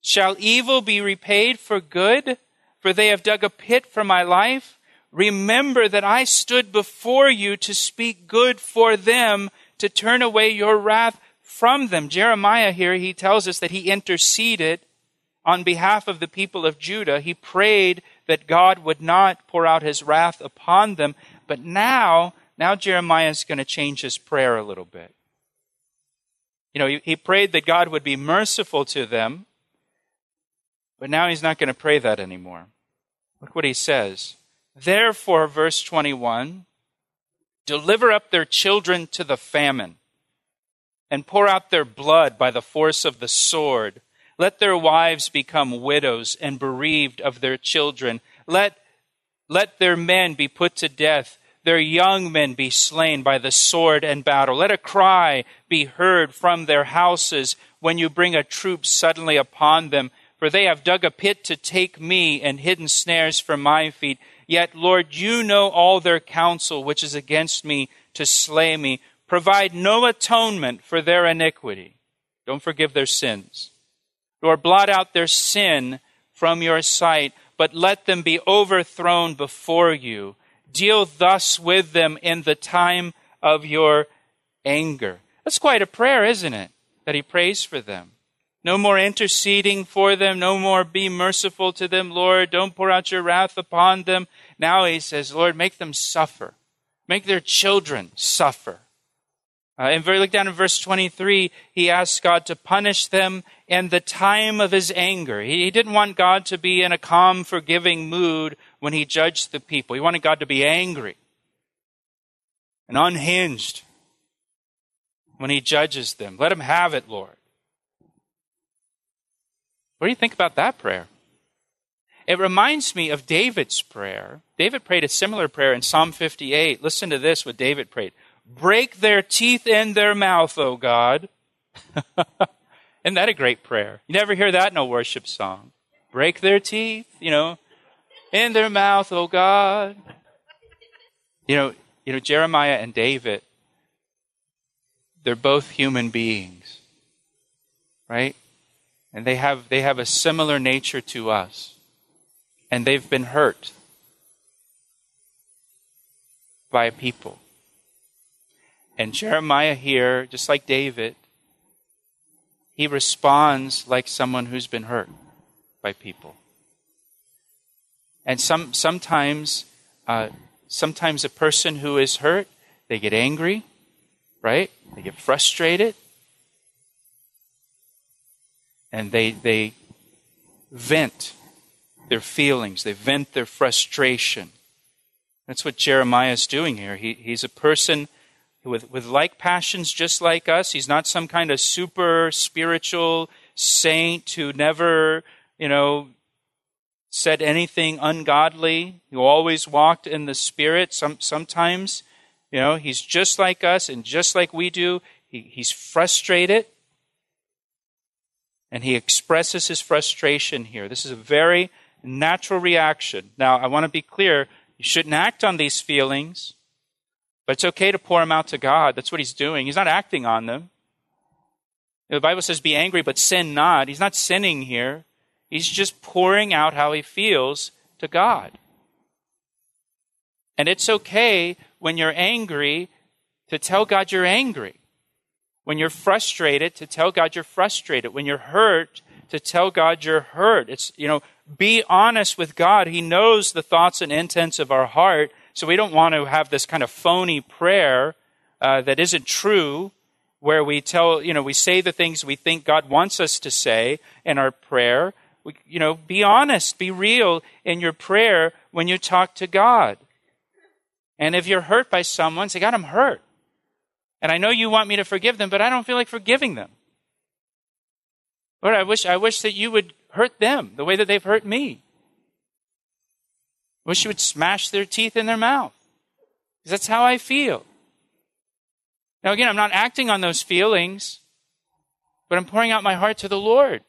Shall 0.00 0.36
evil 0.38 0.80
be 0.80 1.02
repaid 1.02 1.60
for 1.60 1.82
good? 1.82 2.38
For 2.80 2.94
they 2.94 3.08
have 3.08 3.22
dug 3.22 3.44
a 3.44 3.50
pit 3.50 3.84
for 3.84 4.04
my 4.04 4.22
life. 4.22 4.75
Remember 5.16 5.88
that 5.88 6.04
I 6.04 6.24
stood 6.24 6.70
before 6.70 7.30
you 7.30 7.56
to 7.56 7.72
speak 7.72 8.26
good 8.26 8.60
for 8.60 8.98
them, 8.98 9.48
to 9.78 9.88
turn 9.88 10.20
away 10.20 10.50
your 10.50 10.76
wrath 10.76 11.18
from 11.40 11.88
them. 11.88 12.10
Jeremiah 12.10 12.70
here, 12.70 12.96
he 12.96 13.14
tells 13.14 13.48
us 13.48 13.58
that 13.60 13.70
he 13.70 13.90
interceded 13.90 14.80
on 15.42 15.62
behalf 15.62 16.06
of 16.06 16.20
the 16.20 16.28
people 16.28 16.66
of 16.66 16.78
Judah. 16.78 17.20
He 17.20 17.32
prayed 17.32 18.02
that 18.26 18.46
God 18.46 18.80
would 18.80 19.00
not 19.00 19.48
pour 19.48 19.66
out 19.66 19.82
his 19.82 20.02
wrath 20.02 20.42
upon 20.42 20.96
them. 20.96 21.14
But 21.46 21.60
now, 21.60 22.34
now 22.58 22.74
Jeremiah 22.74 23.30
is 23.30 23.44
going 23.44 23.56
to 23.56 23.64
change 23.64 24.02
his 24.02 24.18
prayer 24.18 24.58
a 24.58 24.62
little 24.62 24.84
bit. 24.84 25.14
You 26.74 26.78
know, 26.80 26.88
he, 26.88 27.00
he 27.02 27.16
prayed 27.16 27.52
that 27.52 27.64
God 27.64 27.88
would 27.88 28.04
be 28.04 28.16
merciful 28.16 28.84
to 28.84 29.06
them, 29.06 29.46
but 30.98 31.08
now 31.08 31.26
he's 31.30 31.42
not 31.42 31.56
going 31.56 31.68
to 31.68 31.74
pray 31.74 31.98
that 32.00 32.20
anymore. 32.20 32.66
Look 33.40 33.54
what 33.54 33.64
he 33.64 33.72
says. 33.72 34.36
Therefore, 34.76 35.46
verse 35.46 35.82
21 35.82 36.66
deliver 37.64 38.12
up 38.12 38.30
their 38.30 38.44
children 38.44 39.08
to 39.08 39.24
the 39.24 39.36
famine 39.36 39.96
and 41.10 41.26
pour 41.26 41.48
out 41.48 41.70
their 41.70 41.84
blood 41.84 42.38
by 42.38 42.50
the 42.50 42.62
force 42.62 43.04
of 43.04 43.18
the 43.18 43.28
sword. 43.28 44.00
Let 44.38 44.58
their 44.58 44.76
wives 44.76 45.28
become 45.28 45.80
widows 45.80 46.36
and 46.40 46.58
bereaved 46.58 47.20
of 47.20 47.40
their 47.40 47.56
children. 47.56 48.20
Let, 48.46 48.76
let 49.48 49.78
their 49.78 49.96
men 49.96 50.34
be 50.34 50.46
put 50.46 50.76
to 50.76 50.88
death, 50.88 51.38
their 51.64 51.78
young 51.78 52.30
men 52.30 52.54
be 52.54 52.70
slain 52.70 53.24
by 53.24 53.38
the 53.38 53.50
sword 53.50 54.04
and 54.04 54.24
battle. 54.24 54.56
Let 54.56 54.70
a 54.70 54.78
cry 54.78 55.44
be 55.68 55.86
heard 55.86 56.34
from 56.34 56.66
their 56.66 56.84
houses 56.84 57.56
when 57.80 57.98
you 57.98 58.08
bring 58.08 58.36
a 58.36 58.44
troop 58.44 58.86
suddenly 58.86 59.36
upon 59.36 59.88
them. 59.88 60.12
For 60.38 60.50
they 60.50 60.64
have 60.64 60.84
dug 60.84 61.02
a 61.02 61.10
pit 61.10 61.44
to 61.44 61.56
take 61.56 61.98
me 62.00 62.42
and 62.42 62.60
hidden 62.60 62.88
snares 62.88 63.40
for 63.40 63.56
my 63.56 63.90
feet. 63.90 64.18
Yet, 64.46 64.74
Lord, 64.74 65.14
you 65.14 65.42
know 65.42 65.68
all 65.68 66.00
their 66.00 66.20
counsel, 66.20 66.84
which 66.84 67.02
is 67.02 67.14
against 67.14 67.64
me 67.64 67.88
to 68.14 68.24
slay 68.24 68.76
me. 68.76 69.00
Provide 69.26 69.74
no 69.74 70.06
atonement 70.06 70.82
for 70.82 71.02
their 71.02 71.26
iniquity. 71.26 71.96
Don't 72.46 72.62
forgive 72.62 72.92
their 72.92 73.06
sins. 73.06 73.70
Nor 74.42 74.56
blot 74.56 74.88
out 74.88 75.12
their 75.12 75.26
sin 75.26 75.98
from 76.32 76.62
your 76.62 76.82
sight, 76.82 77.32
but 77.56 77.74
let 77.74 78.06
them 78.06 78.22
be 78.22 78.38
overthrown 78.46 79.34
before 79.34 79.92
you. 79.92 80.36
Deal 80.70 81.06
thus 81.06 81.58
with 81.58 81.92
them 81.92 82.18
in 82.22 82.42
the 82.42 82.54
time 82.54 83.14
of 83.42 83.64
your 83.64 84.06
anger. 84.64 85.20
That's 85.44 85.58
quite 85.58 85.82
a 85.82 85.86
prayer, 85.86 86.24
isn't 86.24 86.54
it? 86.54 86.70
That 87.04 87.14
he 87.14 87.22
prays 87.22 87.64
for 87.64 87.80
them. 87.80 88.12
No 88.66 88.76
more 88.76 88.98
interceding 88.98 89.84
for 89.84 90.16
them. 90.16 90.40
No 90.40 90.58
more 90.58 90.82
be 90.82 91.08
merciful 91.08 91.72
to 91.74 91.86
them, 91.86 92.10
Lord. 92.10 92.50
Don't 92.50 92.74
pour 92.74 92.90
out 92.90 93.12
your 93.12 93.22
wrath 93.22 93.56
upon 93.56 94.02
them. 94.02 94.26
Now 94.58 94.84
he 94.86 94.98
says, 94.98 95.32
Lord, 95.32 95.56
make 95.56 95.78
them 95.78 95.94
suffer. 95.94 96.54
Make 97.06 97.26
their 97.26 97.38
children 97.38 98.10
suffer. 98.16 98.80
Uh, 99.78 99.82
and 99.82 100.04
look 100.04 100.32
down 100.32 100.48
in 100.48 100.52
verse 100.52 100.80
23, 100.80 101.52
he 101.70 101.90
asks 101.90 102.18
God 102.18 102.44
to 102.46 102.56
punish 102.56 103.06
them 103.06 103.44
in 103.68 103.90
the 103.90 104.00
time 104.00 104.60
of 104.60 104.72
his 104.72 104.92
anger. 104.96 105.42
He, 105.42 105.62
he 105.62 105.70
didn't 105.70 105.92
want 105.92 106.16
God 106.16 106.44
to 106.46 106.58
be 106.58 106.82
in 106.82 106.90
a 106.90 106.98
calm, 106.98 107.44
forgiving 107.44 108.08
mood 108.08 108.56
when 108.80 108.92
he 108.92 109.04
judged 109.04 109.52
the 109.52 109.60
people. 109.60 109.94
He 109.94 110.00
wanted 110.00 110.22
God 110.22 110.40
to 110.40 110.46
be 110.46 110.66
angry 110.66 111.16
and 112.88 112.98
unhinged 112.98 113.82
when 115.36 115.50
he 115.50 115.60
judges 115.60 116.14
them. 116.14 116.36
Let 116.36 116.50
him 116.50 116.60
have 116.60 116.94
it, 116.94 117.08
Lord. 117.08 117.35
What 119.98 120.06
do 120.06 120.10
you 120.10 120.16
think 120.16 120.34
about 120.34 120.54
that 120.56 120.78
prayer? 120.78 121.06
It 122.26 122.38
reminds 122.38 122.94
me 122.94 123.10
of 123.10 123.26
David's 123.26 123.82
prayer. 123.82 124.40
David 124.58 124.84
prayed 124.84 125.04
a 125.04 125.08
similar 125.08 125.48
prayer 125.48 125.72
in 125.72 125.82
Psalm 125.82 126.12
58. 126.12 126.82
Listen 126.82 127.10
to 127.10 127.18
this 127.18 127.46
what 127.46 127.56
David 127.56 127.90
prayed 127.90 128.12
Break 128.46 128.98
their 128.98 129.22
teeth 129.22 129.66
in 129.66 129.94
their 129.94 130.14
mouth, 130.14 130.58
O 130.58 130.76
God. 130.76 131.28
Isn't 133.04 133.14
that 133.14 133.28
a 133.28 133.34
great 133.34 133.62
prayer? 133.62 134.02
You 134.06 134.14
never 134.14 134.34
hear 134.34 134.50
that 134.52 134.72
in 134.72 134.76
a 134.76 134.84
worship 134.84 135.26
song. 135.26 135.72
Break 136.12 136.40
their 136.40 136.58
teeth, 136.58 137.06
you 137.20 137.30
know, 137.30 137.58
in 138.32 138.52
their 138.52 138.70
mouth, 138.70 139.12
O 139.12 139.28
God. 139.28 139.96
You 141.46 141.56
know, 141.56 141.74
you 142.04 142.12
know, 142.12 142.20
Jeremiah 142.20 142.76
and 142.76 142.92
David, 142.92 143.42
they're 145.22 145.36
both 145.36 145.70
human 145.70 146.10
beings. 146.10 146.80
Right? 148.08 148.36
And 149.16 149.24
they 149.24 149.36
have 149.36 149.70
they 149.70 149.80
have 149.80 149.98
a 149.98 150.04
similar 150.04 150.58
nature 150.58 151.00
to 151.00 151.30
us. 151.30 151.74
And 152.70 152.84
they've 152.84 153.08
been 153.08 153.24
hurt 153.24 153.72
by 156.70 156.90
people. 156.90 157.38
And 158.98 159.14
Jeremiah 159.14 159.74
here, 159.74 160.26
just 160.26 160.50
like 160.50 160.66
David, 160.66 161.16
he 162.74 162.86
responds 162.86 163.88
like 163.88 164.06
someone 164.06 164.46
who's 164.46 164.66
been 164.66 164.82
hurt 164.82 165.08
by 165.80 165.94
people. 165.94 166.36
And 168.26 168.38
some, 168.38 168.74
sometimes, 168.74 169.64
uh, 170.06 170.28
sometimes 170.68 171.24
a 171.24 171.30
person 171.30 171.76
who 171.76 171.96
is 171.96 172.16
hurt, 172.16 172.48
they 172.88 172.98
get 172.98 173.14
angry, 173.14 173.62
right? 174.42 174.70
They 174.94 175.00
get 175.00 175.14
frustrated. 175.14 175.94
And 178.96 179.12
they, 179.12 179.32
they 179.32 179.74
vent 180.72 181.34
their 182.08 182.22
feelings, 182.22 182.82
they 182.82 182.94
vent 182.94 183.34
their 183.34 183.44
frustration. 183.44 184.52
That's 185.46 185.66
what 185.66 185.76
Jeremiah 185.76 186.32
is 186.32 186.46
doing 186.46 186.78
here. 186.78 186.96
He, 186.96 187.12
he's 187.12 187.44
a 187.44 187.50
person 187.50 188.08
with, 188.64 188.90
with 188.90 189.04
like 189.04 189.36
passions 189.36 189.92
just 189.92 190.22
like 190.22 190.48
us. 190.48 190.72
He's 190.72 190.88
not 190.88 191.06
some 191.06 191.28
kind 191.28 191.50
of 191.50 191.60
super 191.60 192.30
spiritual 192.32 193.28
saint 193.54 194.30
who 194.30 194.54
never, 194.54 195.24
you 195.58 195.68
know, 195.68 196.08
said 197.10 197.42
anything 197.42 197.98
ungodly, 198.00 199.02
who 199.10 199.20
always 199.20 199.68
walked 199.68 200.06
in 200.06 200.24
the 200.24 200.34
Spirit. 200.34 200.94
Some, 200.94 201.20
sometimes, 201.20 202.02
you 202.50 202.60
know, 202.60 202.76
he's 202.76 203.02
just 203.02 203.38
like 203.38 203.62
us 203.62 203.90
and 203.90 204.04
just 204.04 204.34
like 204.34 204.54
we 204.54 204.70
do. 204.70 205.02
He, 205.28 205.42
he's 205.42 205.70
frustrated 205.70 206.64
and 208.70 208.84
he 208.84 208.94
expresses 208.94 209.68
his 209.68 209.80
frustration 209.80 210.66
here. 210.66 210.88
This 210.88 211.04
is 211.04 211.12
a 211.12 211.16
very 211.16 211.70
natural 212.02 212.60
reaction. 212.60 213.30
Now, 213.38 213.58
I 213.58 213.66
want 213.66 213.84
to 213.84 213.88
be 213.88 214.02
clear 214.02 214.48
you 214.78 214.84
shouldn't 214.84 215.14
act 215.14 215.44
on 215.44 215.56
these 215.56 215.80
feelings. 215.80 216.54
But 217.46 217.52
it's 217.54 217.64
okay 217.64 217.92
to 217.92 217.98
pour 217.98 218.20
them 218.20 218.32
out 218.32 218.48
to 218.48 218.58
God. 218.58 218.96
That's 218.96 219.12
what 219.12 219.20
he's 219.20 219.32
doing. 219.32 219.66
He's 219.66 219.76
not 219.76 219.86
acting 219.86 220.26
on 220.26 220.46
them. 220.46 220.70
The 222.10 222.20
Bible 222.20 222.42
says, 222.42 222.60
be 222.60 222.74
angry, 222.74 223.02
but 223.02 223.18
sin 223.18 223.54
not. 223.54 223.88
He's 223.88 224.00
not 224.00 224.14
sinning 224.14 224.62
here. 224.62 225.04
He's 225.48 225.68
just 225.68 226.02
pouring 226.02 226.52
out 226.52 226.74
how 226.74 226.92
he 226.92 227.02
feels 227.02 227.70
to 227.98 228.08
God. 228.08 228.58
And 230.58 230.68
it's 230.68 230.88
okay 230.88 231.56
when 231.78 231.96
you're 231.96 232.14
angry 232.16 232.88
to 233.48 233.58
tell 233.58 233.84
God 233.84 234.10
you're 234.10 234.24
angry. 234.24 234.80
When 235.66 235.78
you're 235.78 235.90
frustrated, 235.90 236.76
to 236.76 236.86
tell 236.86 237.10
God 237.10 237.34
you're 237.34 237.42
frustrated. 237.42 238.14
When 238.14 238.24
you're 238.24 238.38
hurt, 238.38 239.02
to 239.30 239.40
tell 239.40 239.72
God 239.72 240.04
you're 240.04 240.20
hurt. 240.20 240.70
It's, 240.70 240.92
you 240.94 241.08
know, 241.08 241.22
be 241.58 241.82
honest 241.88 242.38
with 242.38 242.54
God. 242.54 242.86
He 242.86 243.00
knows 243.00 243.50
the 243.50 243.64
thoughts 243.64 244.00
and 244.00 244.12
intents 244.12 244.60
of 244.60 244.70
our 244.70 244.86
heart. 244.86 245.32
So 245.54 245.66
we 245.66 245.74
don't 245.74 245.92
want 245.92 246.14
to 246.14 246.26
have 246.26 246.50
this 246.50 246.66
kind 246.66 246.84
of 246.84 246.90
phony 246.90 247.40
prayer 247.40 248.14
uh, 248.60 248.82
that 248.82 249.00
isn't 249.00 249.26
true, 249.26 249.90
where 250.38 250.62
we 250.62 250.80
tell, 250.80 251.20
you 251.20 251.34
know, 251.34 251.42
we 251.42 251.52
say 251.52 251.80
the 251.80 251.90
things 251.90 252.24
we 252.24 252.36
think 252.36 252.64
God 252.64 252.88
wants 252.88 253.18
us 253.18 253.40
to 253.40 253.50
say 253.50 253.98
in 254.24 254.38
our 254.38 254.52
prayer. 254.52 255.14
We, 255.42 255.56
you 255.66 255.80
know, 255.80 255.94
be 255.94 256.22
honest, 256.22 256.78
be 256.78 256.92
real 256.92 257.42
in 257.64 257.80
your 257.80 257.92
prayer 257.92 258.52
when 258.70 258.86
you 258.86 258.98
talk 258.98 259.34
to 259.34 259.48
God. 259.48 259.98
And 261.18 261.34
if 261.34 261.48
you're 261.48 261.62
hurt 261.62 261.90
by 261.90 262.02
someone, 262.02 262.50
say, 262.50 262.60
God, 262.60 262.72
I'm 262.72 262.84
hurt. 262.84 263.20
And 264.22 264.32
I 264.32 264.38
know 264.38 264.50
you 264.50 264.70
want 264.70 264.88
me 264.88 264.96
to 264.96 265.04
forgive 265.04 265.38
them, 265.38 265.50
but 265.50 265.60
I 265.60 265.70
don't 265.70 265.86
feel 265.86 265.96
like 265.96 266.08
forgiving 266.08 266.54
them. 266.54 266.70
Lord, 268.62 268.74
I 268.74 268.82
wish, 268.82 269.06
I 269.06 269.16
wish 269.16 269.42
that 269.42 269.52
you 269.52 269.70
would 269.70 269.92
hurt 270.10 270.38
them 270.40 270.72
the 270.76 270.84
way 270.84 270.96
that 270.96 271.06
they've 271.06 271.22
hurt 271.22 271.44
me 271.44 271.82
I 273.86 273.90
wish 273.90 274.04
you 274.04 274.08
would 274.08 274.18
smash 274.18 274.68
their 274.68 274.84
teeth 274.84 275.16
in 275.16 275.26
their 275.26 275.36
mouth. 275.36 275.72
Because 276.58 276.72
that's 276.72 276.86
how 276.88 277.04
I 277.04 277.18
feel. 277.18 277.64
Now, 279.22 279.30
again, 279.30 279.48
I'm 279.48 279.56
not 279.56 279.70
acting 279.72 280.10
on 280.10 280.20
those 280.20 280.42
feelings, 280.42 281.20
but 282.28 282.36
I'm 282.36 282.44
pouring 282.44 282.72
out 282.72 282.82
my 282.82 282.94
heart 282.94 283.18
to 283.18 283.28
the 283.28 283.38
Lord. 283.38 283.82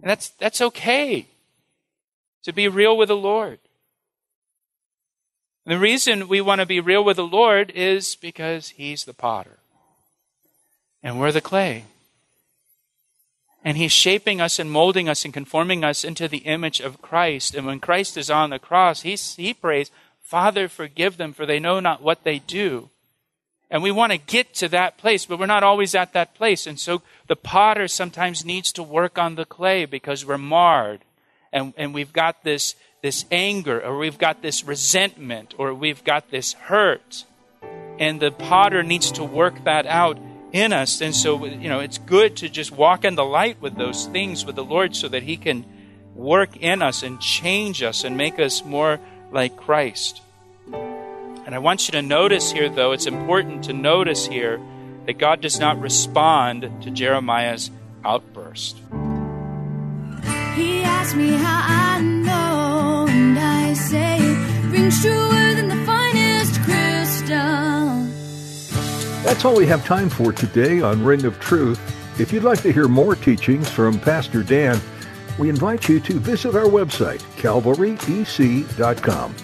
And 0.00 0.10
that's, 0.10 0.30
that's 0.30 0.60
okay 0.60 1.28
to 2.42 2.52
be 2.52 2.66
real 2.66 2.96
with 2.96 3.08
the 3.08 3.16
Lord. 3.16 3.60
And 5.68 5.76
the 5.76 5.82
reason 5.82 6.28
we 6.28 6.40
want 6.40 6.62
to 6.62 6.66
be 6.66 6.80
real 6.80 7.04
with 7.04 7.18
the 7.18 7.26
Lord 7.26 7.70
is 7.74 8.16
because 8.16 8.70
He's 8.70 9.04
the 9.04 9.12
potter 9.12 9.58
and 11.02 11.20
we're 11.20 11.30
the 11.30 11.42
clay. 11.42 11.84
And 13.62 13.76
he's 13.76 13.92
shaping 13.92 14.40
us 14.40 14.58
and 14.58 14.70
molding 14.70 15.10
us 15.10 15.26
and 15.26 15.34
conforming 15.34 15.84
us 15.84 16.04
into 16.04 16.26
the 16.26 16.38
image 16.38 16.80
of 16.80 17.02
Christ. 17.02 17.54
And 17.54 17.66
when 17.66 17.80
Christ 17.80 18.16
is 18.16 18.30
on 18.30 18.48
the 18.48 18.58
cross, 18.58 19.02
he, 19.02 19.14
he 19.14 19.52
prays, 19.52 19.90
Father, 20.22 20.68
forgive 20.68 21.18
them, 21.18 21.34
for 21.34 21.44
they 21.44 21.60
know 21.60 21.80
not 21.80 22.00
what 22.00 22.24
they 22.24 22.38
do. 22.38 22.88
And 23.70 23.82
we 23.82 23.90
want 23.90 24.12
to 24.12 24.18
get 24.18 24.54
to 24.54 24.68
that 24.70 24.96
place, 24.96 25.26
but 25.26 25.38
we're 25.38 25.44
not 25.44 25.64
always 25.64 25.94
at 25.94 26.14
that 26.14 26.34
place. 26.34 26.66
And 26.66 26.80
so 26.80 27.02
the 27.26 27.36
potter 27.36 27.88
sometimes 27.88 28.42
needs 28.42 28.72
to 28.72 28.82
work 28.82 29.18
on 29.18 29.34
the 29.34 29.44
clay 29.44 29.84
because 29.84 30.24
we're 30.24 30.38
marred. 30.38 31.00
And, 31.52 31.74
and 31.76 31.92
we've 31.92 32.12
got 32.14 32.42
this, 32.42 32.74
this 33.02 33.24
anger, 33.30 33.80
or 33.80 33.98
we've 33.98 34.18
got 34.18 34.42
this 34.42 34.64
resentment, 34.64 35.54
or 35.58 35.72
we've 35.72 36.02
got 36.04 36.30
this 36.30 36.54
hurt. 36.54 37.24
And 37.98 38.20
the 38.20 38.30
potter 38.30 38.82
needs 38.82 39.12
to 39.12 39.24
work 39.24 39.64
that 39.64 39.86
out 39.86 40.18
in 40.52 40.72
us. 40.72 41.00
And 41.00 41.14
so, 41.14 41.44
you 41.44 41.68
know, 41.68 41.80
it's 41.80 41.98
good 41.98 42.36
to 42.38 42.48
just 42.48 42.70
walk 42.72 43.04
in 43.04 43.14
the 43.14 43.24
light 43.24 43.60
with 43.60 43.76
those 43.76 44.06
things 44.06 44.44
with 44.44 44.56
the 44.56 44.64
Lord 44.64 44.96
so 44.96 45.08
that 45.08 45.22
He 45.22 45.36
can 45.36 45.64
work 46.14 46.56
in 46.56 46.82
us 46.82 47.02
and 47.02 47.20
change 47.20 47.82
us 47.82 48.04
and 48.04 48.16
make 48.16 48.38
us 48.38 48.64
more 48.64 49.00
like 49.30 49.56
Christ. 49.56 50.20
And 50.72 51.54
I 51.54 51.58
want 51.58 51.88
you 51.88 51.92
to 51.92 52.02
notice 52.02 52.52
here, 52.52 52.68
though, 52.68 52.92
it's 52.92 53.06
important 53.06 53.64
to 53.64 53.72
notice 53.72 54.26
here 54.26 54.60
that 55.06 55.18
God 55.18 55.40
does 55.40 55.58
not 55.58 55.80
respond 55.80 56.70
to 56.82 56.90
Jeremiah's 56.90 57.70
outburst. 58.04 58.76
He 60.54 60.82
asked 60.82 61.16
me 61.16 61.30
how 61.30 61.62
I 61.64 62.17
say, 63.78 64.18
rings 64.68 65.00
truer 65.00 65.54
than 65.54 65.68
the 65.68 65.86
finest 65.86 66.60
crystal. 66.62 68.04
That's 69.24 69.44
all 69.44 69.56
we 69.56 69.66
have 69.66 69.84
time 69.84 70.08
for 70.10 70.32
today 70.32 70.80
on 70.80 71.04
Ring 71.04 71.24
of 71.24 71.38
Truth. 71.38 71.80
If 72.20 72.32
you'd 72.32 72.42
like 72.42 72.62
to 72.62 72.72
hear 72.72 72.88
more 72.88 73.14
teachings 73.14 73.70
from 73.70 74.00
Pastor 74.00 74.42
Dan, 74.42 74.80
we 75.38 75.48
invite 75.48 75.88
you 75.88 76.00
to 76.00 76.14
visit 76.14 76.56
our 76.56 76.64
website, 76.64 77.20
calvaryec.com. 77.36 79.34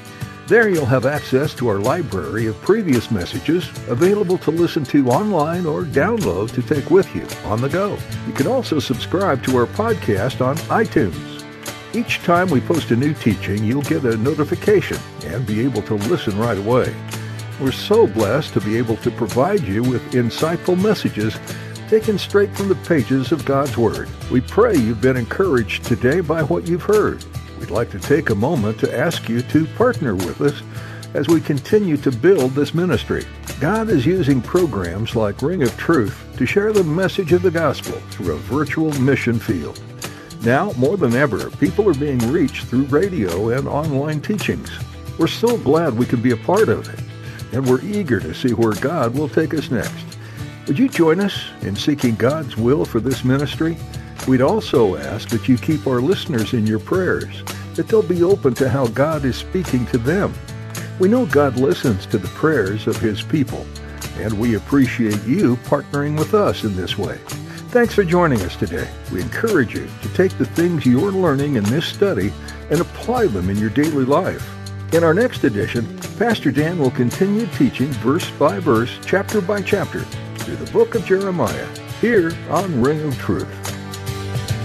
There 0.47 0.69
you'll 0.69 0.85
have 0.85 1.07
access 1.07 1.55
to 1.55 1.69
our 1.69 1.79
library 1.79 2.47
of 2.47 2.61
previous 2.61 3.11
messages 3.11 3.67
available 3.89 4.37
to 4.39 4.51
listen 4.51 4.85
to 4.87 5.09
online 5.09 5.65
or 5.65 5.85
download 5.85 6.53
to 6.53 6.63
take 6.63 6.91
with 6.91 7.15
you 7.15 7.27
on 7.49 7.63
the 7.63 7.69
go. 7.69 7.97
You 8.27 8.33
can 8.35 8.49
also 8.49 8.79
subscribe 8.79 9.43
to 9.45 9.57
our 9.57 9.67
podcast 9.67 10.45
on 10.45 10.57
iTunes. 10.69 11.44
Each 11.95 12.19
time 12.25 12.49
we 12.49 12.61
post 12.61 12.91
a 12.91 12.97
new 12.97 13.15
teaching, 13.15 13.63
you'll 13.63 13.83
get 13.83 14.05
a 14.05 14.17
notification 14.17 14.99
and 15.27 15.47
be 15.47 15.61
able 15.61 15.81
to 15.83 15.95
listen 15.95 16.37
right 16.37 16.59
away. 16.59 16.93
We're 17.61 17.71
so 17.71 18.09
blessed 18.09 18.53
to 18.55 18.61
be 18.61 18.77
able 18.77 18.97
to 18.97 19.13
provide 19.13 19.63
you 19.63 19.85
with 19.85 20.03
insightful 20.11 20.77
messages 20.83 21.39
taken 21.89 22.19
straight 22.19 22.53
from 22.57 22.69
the 22.69 22.75
pages 22.75 23.31
of 23.31 23.45
God's 23.45 23.77
Word. 23.77 24.09
We 24.33 24.41
pray 24.41 24.75
you've 24.75 25.01
been 25.01 25.17
encouraged 25.17 25.85
today 25.85 26.19
by 26.21 26.43
what 26.43 26.67
you've 26.67 26.83
heard. 26.83 27.25
We'd 27.61 27.71
like 27.71 27.91
to 27.93 28.01
take 28.01 28.31
a 28.31 28.35
moment 28.35 28.81
to 28.81 28.99
ask 28.99 29.29
you 29.29 29.43
to 29.43 29.65
partner 29.77 30.17
with 30.17 30.41
us 30.41 30.63
as 31.15 31.29
we 31.29 31.41
continue 31.41 31.97
to 31.99 32.11
build 32.11 32.57
this 32.57 32.75
ministry. 32.75 33.25
God 33.61 33.89
is 33.89 34.05
using 34.05 34.43
programs 34.43 35.15
like 35.15 35.43
Ring 35.43 35.63
of 35.63 35.77
Truth 35.77 36.35
to 36.39 36.45
share 36.45 36.73
the 36.73 36.83
message 36.83 37.33
of 37.33 37.43
the 37.43 37.53
gospel 37.53 38.01
through 38.11 38.35
a 38.35 38.39
virtual 38.39 38.93
mission 38.95 39.39
field. 39.39 39.81
Now, 40.45 40.73
more 40.73 40.99
than 40.99 41.15
ever, 41.15 41.49
people 41.53 41.89
are 41.89 41.95
being 41.95 42.19
reached 42.31 42.67
through 42.67 42.85
radio 42.85 43.49
and 43.49 43.67
online 43.67 44.21
teachings. 44.21 44.71
We're 45.19 45.27
so 45.27 45.57
glad 45.57 45.97
we 45.97 46.05
can 46.05 46.21
be 46.21 46.33
a 46.33 46.37
part 46.37 46.69
of 46.69 46.87
it, 46.87 47.01
and 47.55 47.67
we're 47.67 47.81
eager 47.81 48.21
to 48.21 48.35
see 48.35 48.53
where 48.53 48.75
God 48.75 49.15
will 49.15 49.29
take 49.29 49.55
us 49.55 49.71
next. 49.71 50.05
Would 50.67 50.79
you 50.79 50.91
join 50.91 51.21
us 51.21 51.47
in 51.63 51.75
seeking 51.75 52.15
God's 52.17 52.59
will 52.59 52.85
for 52.85 53.01
this 53.01 53.25
ministry? 53.25 53.79
We'd 54.29 54.43
also 54.43 54.97
ask 54.97 55.31
that 55.31 55.49
you 55.49 55.57
keep 55.57 55.87
our 55.87 56.03
listeners 56.03 56.53
in 56.53 56.67
your 56.67 56.79
prayers, 56.79 57.43
that 57.75 57.89
they'll 57.89 58.03
be 58.03 58.23
open 58.23 58.53
to 58.55 58.69
how 58.69 58.89
God 58.89 59.25
is 59.25 59.37
speaking 59.37 59.87
to 59.87 59.99
them. 59.99 60.35
We 61.01 61.09
know 61.09 61.25
God 61.25 61.57
listens 61.57 62.05
to 62.07 62.19
the 62.19 62.29
prayers 62.29 62.87
of 62.87 62.99
His 62.99 63.23
people, 63.23 63.65
and 64.19 64.39
we 64.39 64.57
appreciate 64.57 65.23
you 65.25 65.57
partnering 65.65 66.19
with 66.19 66.35
us 66.35 66.65
in 66.65 66.77
this 66.77 66.99
way. 66.99 67.19
Thanks 67.75 67.93
for 67.93 68.05
joining 68.05 68.41
us 68.43 68.55
today. 68.55 68.89
We 69.13 69.21
encourage 69.21 69.75
you 69.75 69.89
to 70.03 70.09
take 70.15 70.39
the 70.39 70.47
things 70.47 70.87
you're 70.87 71.11
learning 71.11 71.57
in 71.57 71.65
this 71.65 71.85
study 71.85 72.33
and 72.71 72.81
apply 72.81 73.27
them 73.27 73.51
in 73.51 73.57
your 73.59 73.69
daily 73.69 74.05
life. 74.05 74.49
In 74.95 75.03
our 75.03 75.13
next 75.13 75.43
edition, 75.43 75.99
Pastor 76.17 76.53
Dan 76.53 76.79
will 76.79 76.93
continue 76.93 77.47
teaching 77.47 77.89
verse 77.95 78.31
by 78.39 78.61
verse, 78.61 78.97
chapter 79.05 79.41
by 79.41 79.61
chapter, 79.61 80.03
through 80.37 80.55
the 80.55 80.71
book 80.71 80.95
of 80.95 81.05
Jeremiah, 81.05 81.67
here 82.01 82.33
on 82.49 82.81
Ring 82.81 83.03
of 83.03 83.19
Truth. 83.19 83.49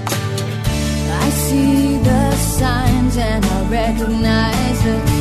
I 0.06 1.30
see 1.32 1.98
the 1.98 2.36
signs 2.36 3.18
and 3.18 3.44
I 3.44 3.72
recognize 3.72 4.84
the 4.84 5.19